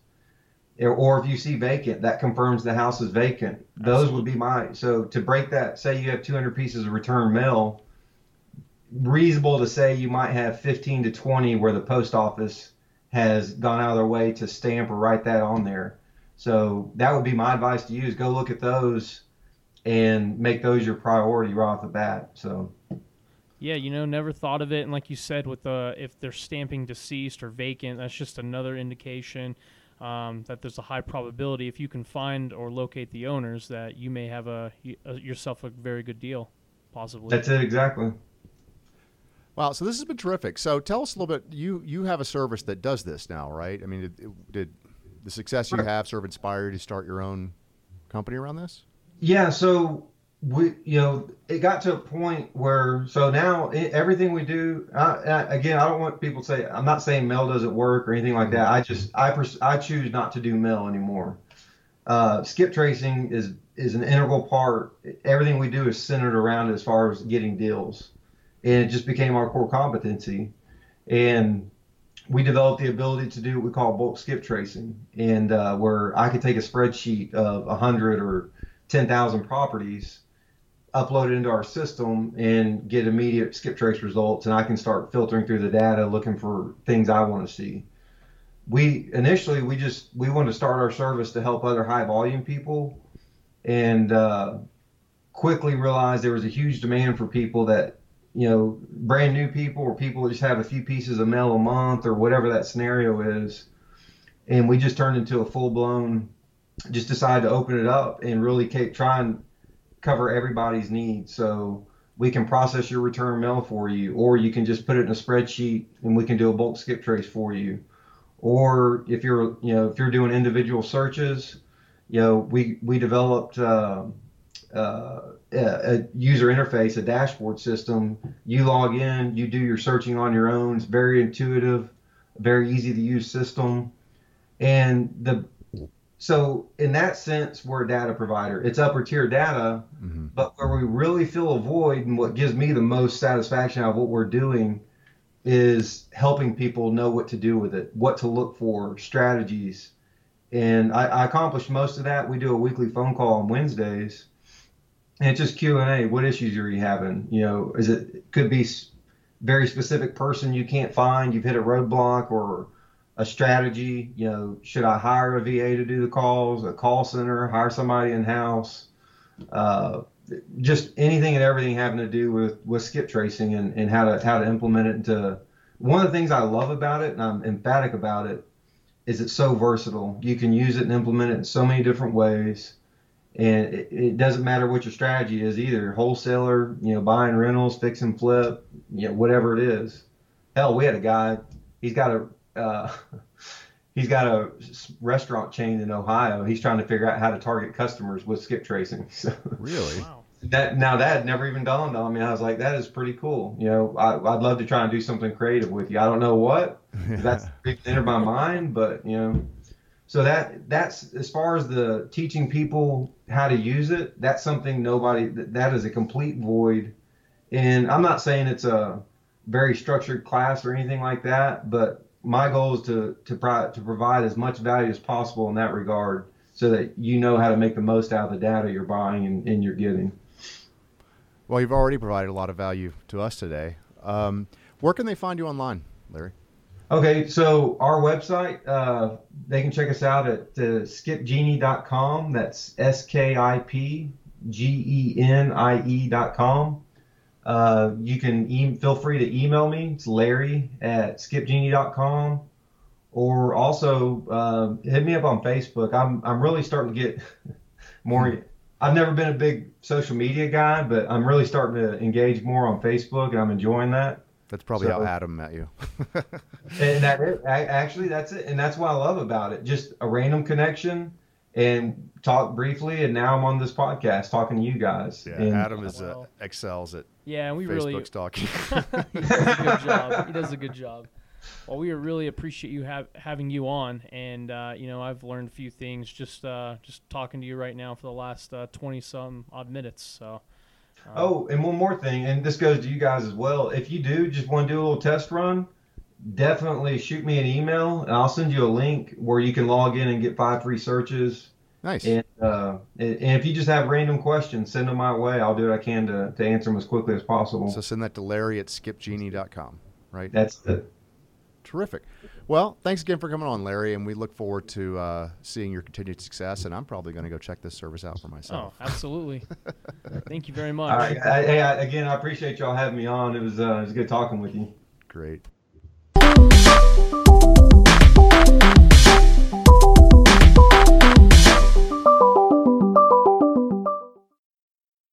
Or- 0.80 1.20
if 1.20 1.30
you 1.30 1.37
see 1.37 1.56
vacant, 1.56 2.02
that 2.02 2.20
confirms 2.20 2.64
the 2.64 2.74
house 2.74 3.00
is 3.00 3.10
vacant. 3.10 3.64
Those 3.76 4.10
would 4.10 4.24
be 4.24 4.34
my 4.34 4.72
so 4.72 5.04
to 5.04 5.20
break 5.20 5.50
that. 5.50 5.78
Say 5.78 6.00
you 6.00 6.10
have 6.10 6.22
200 6.22 6.56
pieces 6.56 6.87
of 6.87 6.92
return 6.92 7.32
mail, 7.32 7.82
reasonable 8.92 9.58
to 9.58 9.66
say 9.66 9.94
you 9.94 10.08
might 10.08 10.32
have 10.32 10.60
15 10.60 11.04
to 11.04 11.10
20 11.12 11.56
where 11.56 11.72
the 11.72 11.80
post 11.80 12.14
office 12.14 12.72
has 13.12 13.54
gone 13.54 13.80
out 13.80 13.90
of 13.90 13.96
their 13.96 14.06
way 14.06 14.32
to 14.32 14.48
stamp 14.48 14.90
or 14.90 14.96
write 14.96 15.24
that 15.24 15.42
on 15.42 15.62
there. 15.64 15.98
So 16.37 16.90
that 16.96 17.12
would 17.12 17.24
be 17.24 17.32
my 17.32 17.54
advice 17.54 17.84
to 17.84 17.92
you: 17.92 18.02
is 18.02 18.14
go 18.14 18.30
look 18.30 18.50
at 18.50 18.58
those 18.58 19.22
and 19.84 20.38
make 20.38 20.62
those 20.62 20.84
your 20.84 20.96
priority 20.96 21.54
right 21.54 21.72
off 21.72 21.82
the 21.82 21.88
bat. 21.88 22.30
So. 22.34 22.72
Yeah, 23.60 23.76
you 23.76 23.90
know, 23.90 24.04
never 24.04 24.32
thought 24.32 24.60
of 24.60 24.72
it, 24.72 24.82
and 24.82 24.92
like 24.92 25.08
you 25.08 25.16
said, 25.16 25.46
with 25.46 25.62
the 25.62 25.94
if 25.96 26.18
they're 26.18 26.32
stamping 26.32 26.84
deceased 26.84 27.42
or 27.42 27.48
vacant, 27.48 27.98
that's 27.98 28.12
just 28.12 28.38
another 28.38 28.76
indication 28.76 29.56
um, 30.00 30.42
that 30.46 30.62
there's 30.62 30.78
a 30.78 30.83
high 30.83 31.00
probability 31.00 31.68
if 31.68 31.78
you 31.78 31.88
can 31.88 32.04
find 32.04 32.52
or 32.52 32.70
locate 32.70 33.11
the 33.11 33.26
owners 33.26 33.68
that 33.68 33.96
you 33.96 34.11
may 34.11 34.26
have 34.26 34.46
a, 34.46 34.72
a 35.04 35.14
yourself 35.14 35.64
a 35.64 35.70
very 35.70 36.02
good 36.02 36.20
deal, 36.20 36.50
possibly. 36.92 37.28
That's 37.28 37.48
it 37.48 37.61
exactly. 37.61 38.12
Wow, 39.57 39.70
so 39.72 39.85
this 39.85 39.96
has 39.96 40.04
been 40.04 40.16
terrific. 40.16 40.59
So 40.59 40.80
tell 40.80 41.02
us 41.02 41.14
a 41.14 41.18
little 41.18 41.38
bit. 41.38 41.44
You 41.52 41.83
you 41.85 42.04
have 42.04 42.20
a 42.20 42.24
service 42.24 42.62
that 42.64 42.83
does 42.83 43.04
this 43.04 43.30
now, 43.30 43.52
right? 43.52 43.80
I 43.83 43.87
mean, 43.87 44.00
did, 44.00 44.52
did 44.52 44.74
the 45.22 45.30
success 45.30 45.70
you 45.70 45.78
have 45.78 46.09
sort 46.09 46.20
of 46.20 46.24
inspire 46.24 46.66
you 46.66 46.72
to 46.72 46.78
start 46.78 47.07
your 47.07 47.22
own 47.22 47.52
company 48.09 48.37
around 48.37 48.57
this? 48.57 48.85
Yeah. 49.20 49.50
So 49.50 50.09
we, 50.42 50.75
you 50.85 51.01
know, 51.01 51.29
it 51.49 51.61
got 51.61 51.83
to 51.83 51.94
a 51.94 51.99
point 51.99 52.51
where 52.53 53.07
so 53.09 53.31
now 53.31 53.70
it, 53.70 53.92
everything 53.92 54.33
we 54.33 54.44
do. 54.44 54.88
I, 54.94 55.01
I, 55.01 55.55
again, 55.55 55.79
I 55.79 55.88
don't 55.88 56.01
want 56.01 56.20
people 56.20 56.42
to 56.42 56.47
say 56.47 56.66
I'm 56.66 56.85
not 56.85 57.03
saying 57.03 57.27
mail 57.27 57.49
doesn't 57.49 57.75
work 57.75 58.09
or 58.09 58.12
anything 58.12 58.35
like 58.35 58.51
that. 58.51 58.68
I 58.68 58.81
just 58.83 59.11
I 59.14 59.31
pers- 59.31 59.61
I 59.61 59.79
choose 59.79 60.11
not 60.12 60.33
to 60.33 60.40
do 60.40 60.55
mail 60.55 60.87
anymore. 60.87 61.38
Uh, 62.07 62.42
skip 62.42 62.73
tracing 62.73 63.33
is 63.33 63.53
is 63.77 63.94
an 63.94 64.03
integral 64.03 64.42
part. 64.42 64.97
Everything 65.25 65.59
we 65.59 65.70
do 65.70 65.88
is 65.88 66.03
centered 66.03 66.35
around 66.35 66.73
as 66.73 66.83
far 66.83 67.11
as 67.11 67.23
getting 67.23 67.57
deals 67.57 68.11
and 68.64 68.85
it 68.85 68.88
just 68.88 69.07
became 69.07 69.37
our 69.37 69.51
core 69.51 69.68
competency. 69.68 70.53
And 71.07 71.70
we 72.29 72.42
developed 72.42 72.81
the 72.81 72.88
ability 72.88 73.29
to 73.31 73.40
do 73.40 73.57
what 73.57 73.66
we 73.66 73.70
call 73.70 73.92
bulk 73.92 74.18
skip 74.18 74.42
tracing, 74.42 74.99
and 75.16 75.53
uh, 75.53 75.77
where 75.77 76.18
I 76.18 76.31
could 76.31 76.40
take 76.40 76.57
a 76.57 76.61
spreadsheet 76.61 77.35
of 77.35 77.66
100 77.66 78.20
or 78.20 78.51
10,000 78.88 79.47
properties, 79.47 80.20
upload 80.94 81.26
it 81.26 81.35
into 81.35 81.50
our 81.50 81.64
system, 81.64 82.35
and 82.37 82.88
get 82.88 83.07
immediate 83.07 83.54
skip 83.54 83.76
trace 83.76 84.02
results, 84.02 84.46
and 84.46 84.54
I 84.54 84.62
can 84.62 84.76
start 84.76 85.12
filtering 85.12 85.46
through 85.46 85.61
the 85.61 85.68
data, 85.68 86.07
looking 86.07 86.38
for 86.38 86.74
things 86.87 87.09
I 87.09 87.22
want 87.22 87.46
to 87.46 87.52
see. 87.52 87.85
We 88.68 89.11
initially 89.12 89.62
we 89.62 89.76
just 89.76 90.09
we 90.14 90.30
wanted 90.30 90.46
to 90.46 90.54
start 90.54 90.80
our 90.80 90.90
service 90.90 91.33
to 91.33 91.42
help 91.42 91.64
other 91.64 91.85
high 91.85 92.04
volume 92.04 92.42
people, 92.42 92.98
and 93.64 94.12
uh, 94.12 94.59
quickly 95.33 95.74
realized 95.74 96.22
there 96.22 96.33
was 96.33 96.44
a 96.44 96.48
huge 96.48 96.80
demand 96.80 97.18
for 97.18 97.26
people 97.26 97.66
that 97.66 97.98
you 98.35 98.48
know, 98.48 98.78
brand 98.90 99.33
new 99.33 99.48
people 99.48 99.83
or 99.85 99.94
people 99.94 100.24
that 100.24 100.30
just 100.30 100.42
have 100.42 100.59
a 100.59 100.64
few 100.64 100.83
pieces 100.83 101.18
of 101.20 101.28
mail 101.28 101.54
a 101.54 101.59
month 101.59 102.04
or 102.04 102.14
whatever 102.14 102.52
that 102.52 102.66
scenario 102.66 103.20
is. 103.20 103.66
And 104.48 104.68
we 104.68 104.76
just 104.76 104.96
turned 104.96 105.16
into 105.16 105.40
a 105.40 105.46
full 105.46 105.70
blown, 105.70 106.28
just 106.90 107.09
decided 107.09 107.42
to 107.42 107.50
open 107.50 107.78
it 107.78 107.87
up 107.87 108.24
and 108.24 108.42
really 108.42 108.66
keep, 108.66 108.92
try 108.92 109.20
and 109.20 109.42
cover 110.05 110.31
everybody's 110.31 110.90
needs. 110.90 111.33
So 111.33 111.83
we 112.19 112.31
can 112.31 112.45
process 112.45 112.90
your 112.90 113.01
return 113.01 113.40
mail 113.40 113.62
for 113.62 113.88
you, 113.88 114.14
or 114.14 114.37
you 114.37 114.51
can 114.51 114.64
just 114.64 114.87
put 114.87 114.97
it 114.97 115.01
in 115.01 115.09
a 115.09 115.14
spreadsheet 115.14 115.83
and 116.03 116.17
we 116.17 116.25
can 116.25 116.37
do 116.37 116.49
a 116.51 116.55
bulk 116.55 116.77
skip 116.79 117.03
trace 117.03 117.27
for 117.27 117.53
you. 117.53 117.81
Or 118.38 119.03
if 119.07 119.25
you're, 119.25 119.51
you 119.62 119.75
know, 119.75 119.87
if 119.87 119.99
you're 119.99 120.11
doing 120.11 120.31
individual 120.33 120.83
searches, 120.83 121.57
you 122.09 122.21
know, 122.21 122.38
we 122.38 122.77
we 122.83 122.99
developed 122.99 123.59
uh, 123.59 124.03
uh, 124.75 125.21
a 125.53 126.01
user 126.14 126.47
interface, 126.47 126.97
a 126.97 127.03
dashboard 127.03 127.59
system. 127.59 128.19
You 128.45 128.64
log 128.64 128.95
in, 128.95 129.35
you 129.35 129.47
do 129.47 129.59
your 129.59 129.77
searching 129.77 130.17
on 130.17 130.33
your 130.33 130.49
own. 130.49 130.77
It's 130.77 130.85
very 130.85 131.21
intuitive, 131.21 131.90
very 132.38 132.69
easy 132.69 132.93
to 132.93 133.01
use 133.01 133.27
system. 133.27 133.87
And 134.61 135.09
the 135.21 135.43
so 136.18 136.68
in 136.79 136.92
that 136.92 137.16
sense, 137.16 137.64
we're 137.64 137.85
a 137.85 137.88
data 137.88 138.14
provider. 138.14 138.62
It's 138.62 138.79
upper 138.79 139.03
tier 139.03 139.29
data, 139.29 139.83
mm-hmm. 140.03 140.27
but 140.35 140.57
where 140.57 140.68
we 140.68 140.85
really 140.85 141.24
fill 141.24 141.55
a 141.55 141.59
void 141.59 142.07
and 142.07 142.16
what 142.16 142.35
gives 142.35 142.55
me 142.55 142.72
the 142.72 142.81
most 142.81 143.20
satisfaction 143.20 143.83
out 143.83 143.90
of 143.90 143.96
what 143.96 144.09
we're 144.09 144.24
doing 144.24 144.81
is 145.44 146.09
helping 146.12 146.55
people 146.55 146.90
know 146.90 147.11
what 147.11 147.29
to 147.29 147.37
do 147.37 147.59
with 147.59 147.74
it, 147.74 147.90
what 147.94 148.16
to 148.18 148.27
look 148.27 148.57
for, 148.57 148.96
strategies. 148.96 149.90
And 150.53 150.92
I, 150.92 151.07
I 151.07 151.24
accomplished 151.24 151.68
most 151.68 151.98
of 151.98 152.05
that. 152.05 152.29
We 152.29 152.38
do 152.38 152.55
a 152.55 152.57
weekly 152.57 152.88
phone 152.88 153.14
call 153.14 153.35
on 153.35 153.48
Wednesdays 153.48 154.27
and 155.20 155.31
it's 155.31 155.40
just 155.40 155.57
Q 155.57 155.79
and 155.79 155.90
A. 155.90 156.07
What 156.07 156.24
issues 156.24 156.57
are 156.57 156.68
you 156.68 156.81
having? 156.81 157.29
You 157.31 157.42
know, 157.42 157.72
is 157.79 157.88
it 157.88 158.24
could 158.33 158.50
be 158.50 158.66
very 159.40 159.66
specific 159.66 160.14
person 160.14 160.53
you 160.53 160.64
can't 160.64 160.92
find. 160.92 161.33
You've 161.33 161.44
hit 161.44 161.57
a 161.57 161.62
roadblock 161.62 162.31
or 162.31 162.68
a 163.16 163.24
strategy. 163.24 164.12
You 164.16 164.31
know, 164.31 164.59
should 164.62 164.85
I 164.85 164.98
hire 164.98 165.37
a 165.37 165.40
VA 165.40 165.77
to 165.77 165.85
do 165.85 166.03
the 166.03 166.09
calls? 166.09 166.64
A 166.64 166.72
call 166.72 167.05
center? 167.05 167.48
Hire 167.48 167.70
somebody 167.70 168.12
in 168.12 168.24
house? 168.24 168.88
Uh, 169.50 170.03
just 170.61 170.90
anything 170.96 171.35
and 171.35 171.42
everything 171.42 171.77
having 171.77 171.98
to 171.98 172.07
do 172.07 172.33
with 172.33 172.59
with 172.64 172.83
skip 172.83 173.09
tracing 173.09 173.55
and, 173.55 173.74
and 173.74 173.90
how 173.90 174.05
to 174.05 174.24
how 174.24 174.38
to 174.38 174.46
implement 174.46 174.87
it 174.87 174.96
into 174.96 175.38
one 175.79 176.05
of 176.05 176.11
the 176.11 176.16
things 176.16 176.31
I 176.31 176.40
love 176.40 176.70
about 176.70 177.03
it 177.03 177.12
and 177.12 177.22
I'm 177.22 177.44
emphatic 177.44 177.92
about 177.92 178.27
it 178.27 178.46
is 179.07 179.20
it's 179.20 179.35
so 179.35 179.55
versatile. 179.55 180.18
You 180.22 180.37
can 180.37 180.53
use 180.53 180.77
it 180.77 180.85
and 180.85 180.92
implement 180.92 181.33
it 181.33 181.35
in 181.35 181.44
so 181.44 181.66
many 181.66 181.83
different 181.83 182.14
ways 182.14 182.74
and 183.37 183.74
it, 183.74 183.88
it, 183.90 184.16
doesn't 184.16 184.44
matter 184.44 184.66
what 184.66 184.85
your 184.85 184.92
strategy 184.92 185.42
is 185.42 185.59
either 185.59 185.92
wholesaler 185.92 186.77
you 186.81 186.94
know 186.94 187.00
buying 187.00 187.35
rentals 187.35 187.79
fix 187.79 188.00
and 188.03 188.18
flip 188.18 188.64
you 188.94 189.09
know 189.09 189.14
whatever 189.14 189.59
it 189.59 189.62
is 189.62 190.05
hell 190.55 190.74
we 190.74 190.85
had 190.85 190.94
a 190.94 191.00
guy 191.00 191.37
he's 191.81 191.92
got 191.92 192.12
a 192.12 192.27
uh, 192.57 192.90
he's 193.95 194.09
got 194.09 194.27
a 194.27 194.51
restaurant 195.01 195.53
chain 195.53 195.81
in 195.81 195.90
ohio. 195.90 196.45
He's 196.45 196.61
trying 196.61 196.79
to 196.79 196.87
figure 196.87 197.11
out 197.11 197.19
how 197.19 197.31
to 197.31 197.38
target 197.38 197.75
customers 197.75 198.27
with 198.27 198.43
skip 198.43 198.64
tracing. 198.64 199.09
So 199.11 199.35
really? 199.59 200.01
Wow. 200.01 200.25
that 200.43 200.77
now 200.77 200.97
that 200.97 201.17
had 201.17 201.27
never 201.27 201.47
even 201.47 201.64
dawned 201.64 201.97
on 201.97 202.12
me. 202.12 202.21
I 202.21 202.31
was 202.31 202.40
like 202.40 202.59
that 202.59 202.75
is 202.75 202.88
pretty 202.88 203.14
cool. 203.14 203.57
You 203.59 203.69
know 203.69 203.97
I, 203.97 204.17
would 204.17 204.43
love 204.43 204.59
to 204.59 204.67
try 204.67 204.83
and 204.83 204.90
do 204.90 205.01
something 205.01 205.35
creative 205.35 205.71
with 205.71 205.90
you. 205.90 205.99
I 205.99 206.05
don't 206.05 206.19
know 206.19 206.35
what 206.35 206.83
that's 207.09 207.47
entered 207.87 208.05
my 208.05 208.19
mind 208.19 208.75
but 208.75 209.07
you 209.07 209.17
know. 209.17 209.47
So 210.07 210.23
that 210.23 210.69
that's 210.69 211.14
as 211.14 211.31
far 211.31 211.57
as 211.57 211.67
the 211.67 212.09
teaching 212.11 212.51
people 212.51 213.14
how 213.29 213.49
to 213.49 213.57
use 213.57 213.90
it 213.90 214.21
that's 214.21 214.43
something 214.43 214.83
nobody 214.83 215.29
that 215.29 215.73
is 215.73 215.85
a 215.85 215.90
complete 215.90 216.38
void. 216.38 216.93
And 217.53 217.90
i'm 217.90 218.03
not 218.03 218.21
saying 218.21 218.49
it's 218.49 218.64
a 218.64 219.03
very 219.47 219.77
structured 219.77 220.25
class 220.25 220.64
or 220.64 220.75
anything 220.75 221.01
like 221.01 221.23
that 221.23 221.71
but 221.71 222.04
my 222.24 222.48
goal 222.48 222.74
is 222.74 222.82
to 222.82 223.16
to, 223.24 223.37
pro- 223.37 223.70
to 223.70 223.80
provide 223.80 224.24
as 224.24 224.37
much 224.37 224.58
value 224.58 224.90
as 224.90 224.98
possible 224.98 225.48
in 225.48 225.54
that 225.54 225.72
regard 225.72 226.26
so 226.52 226.70
that 226.70 226.92
you 226.98 227.18
know 227.18 227.37
how 227.37 227.50
to 227.50 227.56
make 227.56 227.74
the 227.74 227.80
most 227.80 228.12
out 228.12 228.26
of 228.26 228.32
the 228.32 228.38
data 228.38 228.70
you're 228.70 228.84
buying 228.84 229.26
and, 229.26 229.48
and 229.48 229.62
you're 229.62 229.74
getting 229.74 230.12
well 231.48 231.60
you've 231.60 231.72
already 231.72 231.98
provided 231.98 232.28
a 232.28 232.32
lot 232.32 232.50
of 232.50 232.56
value 232.56 232.92
to 233.08 233.20
us 233.20 233.37
today 233.37 233.76
um, 234.02 234.46
where 234.80 234.94
can 234.94 235.06
they 235.06 235.14
find 235.14 235.38
you 235.38 235.46
online 235.46 235.82
larry 236.10 236.32
Okay, 236.90 237.26
so 237.26 237.76
our 237.80 238.00
website, 238.00 238.60
uh, 238.68 239.16
they 239.48 239.62
can 239.62 239.72
check 239.72 239.88
us 239.88 240.02
out 240.02 240.28
at 240.28 240.40
uh, 240.58 240.84
skipgenie.com. 240.84 242.32
That's 242.32 242.74
S 242.78 243.06
K 243.06 243.37
I 243.37 243.58
P 243.60 244.10
G 244.50 245.16
E 245.16 245.20
N 245.20 245.50
I 245.50 245.84
E.com. 245.87 246.84
Uh, 247.44 247.92
you 248.00 248.18
can 248.18 248.50
e- 248.50 248.74
feel 248.76 248.94
free 248.94 249.18
to 249.18 249.44
email 249.44 249.68
me. 249.68 249.92
It's 249.94 250.07
Larry 250.07 250.70
at 250.80 251.18
skipgenie.com. 251.18 252.40
Or 253.12 253.54
also 253.54 254.26
uh, 254.28 254.88
hit 254.88 255.04
me 255.04 255.14
up 255.14 255.24
on 255.24 255.42
Facebook. 255.42 255.94
I'm, 255.94 256.20
I'm 256.24 256.40
really 256.40 256.62
starting 256.62 256.94
to 256.94 257.00
get 257.00 257.20
more. 258.04 258.44
I've 258.80 258.94
never 258.94 259.12
been 259.12 259.28
a 259.28 259.35
big 259.35 259.70
social 259.83 260.16
media 260.16 260.48
guy, 260.48 260.83
but 260.83 261.09
I'm 261.09 261.26
really 261.26 261.44
starting 261.44 261.80
to 261.83 261.98
engage 261.98 262.42
more 262.42 262.66
on 262.66 262.80
Facebook, 262.80 263.30
and 263.30 263.38
I'm 263.38 263.50
enjoying 263.50 263.92
that. 263.92 264.20
That's 264.48 264.64
probably 264.64 264.88
so, 264.88 264.94
how 264.94 265.04
Adam 265.04 265.37
met 265.37 265.52
you. 265.52 265.68
and 266.80 267.02
that 267.02 267.20
is, 267.20 267.38
actually 267.46 268.09
that's 268.09 268.33
it, 268.33 268.46
and 268.46 268.59
that's 268.59 268.76
what 268.76 268.90
I 268.90 268.94
love 268.94 269.18
about 269.18 269.52
it. 269.52 269.64
Just 269.64 269.94
a 270.00 270.09
random 270.09 270.44
connection 270.44 271.12
and 271.55 272.11
talk 272.23 272.55
briefly, 272.55 273.05
and 273.05 273.14
now 273.14 273.37
I'm 273.37 273.45
on 273.45 273.59
this 273.59 273.73
podcast 273.73 274.31
talking 274.31 274.57
to 274.59 274.62
you 274.62 274.79
guys. 274.79 275.25
Yeah, 275.27 275.35
and, 275.35 275.55
Adam 275.55 275.85
is 275.85 276.01
uh, 276.01 276.25
excels 276.40 276.95
at 276.95 277.05
yeah, 277.25 277.49
and 277.49 277.57
we 277.57 277.67
Facebook's 277.67 277.85
really 277.85 278.05
talking. 278.05 278.47
he 279.12 279.21
does 279.21 279.59
a 279.59 279.62
good 279.62 279.81
job. 279.81 280.27
He 280.27 280.33
does 280.33 280.53
a 280.53 280.57
good 280.57 280.75
job. 280.75 281.09
Well, 281.67 281.77
we 281.77 281.93
really 281.93 282.29
appreciate 282.29 282.71
you 282.71 282.85
have, 282.85 283.07
having 283.14 283.51
you 283.51 283.69
on, 283.69 284.03
and 284.09 284.51
uh, 284.51 284.73
you 284.79 284.87
know 284.87 285.03
I've 285.03 285.23
learned 285.23 285.49
a 285.49 285.51
few 285.51 285.71
things 285.71 286.11
just 286.11 286.43
uh, 286.43 286.77
just 286.83 287.09
talking 287.11 287.43
to 287.43 287.47
you 287.47 287.55
right 287.57 287.77
now 287.77 287.95
for 287.95 288.07
the 288.07 288.12
last 288.12 288.55
twenty 288.73 288.97
uh, 288.97 289.03
some 289.03 289.45
odd 289.53 289.69
minutes. 289.69 290.03
So 290.03 290.40
Oh, 291.14 291.47
and 291.49 291.62
one 291.62 291.77
more 291.77 291.97
thing, 291.97 292.25
and 292.25 292.43
this 292.43 292.57
goes 292.57 292.81
to 292.81 292.88
you 292.88 292.99
guys 292.99 293.25
as 293.25 293.35
well. 293.35 293.71
If 293.71 293.90
you 293.90 294.03
do 294.03 294.31
just 294.31 294.49
want 294.49 294.69
to 294.69 294.75
do 294.75 294.81
a 294.81 294.83
little 294.83 295.01
test 295.01 295.31
run, 295.31 295.67
definitely 296.35 296.98
shoot 296.98 297.24
me 297.24 297.38
an 297.38 297.46
email, 297.46 298.03
and 298.03 298.12
I'll 298.12 298.29
send 298.29 298.53
you 298.53 298.64
a 298.64 298.68
link 298.68 299.14
where 299.18 299.40
you 299.40 299.53
can 299.53 299.66
log 299.66 299.96
in 299.96 300.09
and 300.09 300.22
get 300.22 300.37
five 300.37 300.62
free 300.62 300.79
searches. 300.79 301.50
Nice. 301.83 302.07
And, 302.07 302.24
uh, 302.40 302.79
and 302.98 303.20
if 303.20 303.44
you 303.44 303.53
just 303.53 303.68
have 303.68 303.88
random 303.88 304.22
questions, 304.22 304.72
send 304.72 304.88
them 304.88 304.96
my 304.96 305.14
way. 305.14 305.40
I'll 305.40 305.55
do 305.55 305.68
what 305.68 305.79
I 305.79 305.83
can 305.83 306.07
to, 306.07 306.33
to 306.35 306.46
answer 306.46 306.70
them 306.70 306.79
as 306.79 306.87
quickly 306.87 307.14
as 307.14 307.22
possible. 307.22 307.70
So 307.70 307.83
send 307.83 308.03
that 308.03 308.14
to 308.14 308.22
Larry 308.22 308.59
at 308.59 308.68
skipgenie.com, 308.68 309.79
right? 310.11 310.33
That's 310.33 310.64
it. 310.64 310.90
Terrific. 311.62 312.03
Well, 312.46 312.77
thanks 312.83 313.03
again 313.03 313.18
for 313.18 313.29
coming 313.29 313.46
on, 313.46 313.64
Larry, 313.64 313.94
and 313.94 314.07
we 314.07 314.14
look 314.14 314.35
forward 314.35 314.68
to 314.68 314.98
uh, 314.98 315.31
seeing 315.42 315.72
your 315.72 315.83
continued 315.83 316.20
success. 316.20 316.66
And 316.66 316.74
I'm 316.74 316.85
probably 316.85 317.12
going 317.12 317.24
to 317.24 317.31
go 317.31 317.38
check 317.38 317.61
this 317.62 317.74
service 317.74 318.05
out 318.05 318.20
for 318.20 318.29
myself. 318.29 318.74
Oh, 318.79 318.85
absolutely. 318.85 319.44
Thank 320.29 320.48
you 320.48 320.55
very 320.55 320.72
much. 320.72 320.92
All 320.92 320.98
right. 320.98 321.18
I, 321.18 321.42
hey, 321.42 321.61
I, 321.61 321.77
again, 321.77 322.07
I 322.07 322.14
appreciate 322.14 322.59
y'all 322.59 322.77
having 322.77 322.96
me 322.96 323.07
on. 323.07 323.35
It 323.35 323.40
was 323.40 323.59
uh, 323.59 323.79
it 323.79 323.81
was 323.83 323.92
good 323.92 324.09
talking 324.09 324.40
with 324.40 324.55
you. 324.55 324.72
Great. 325.09 325.46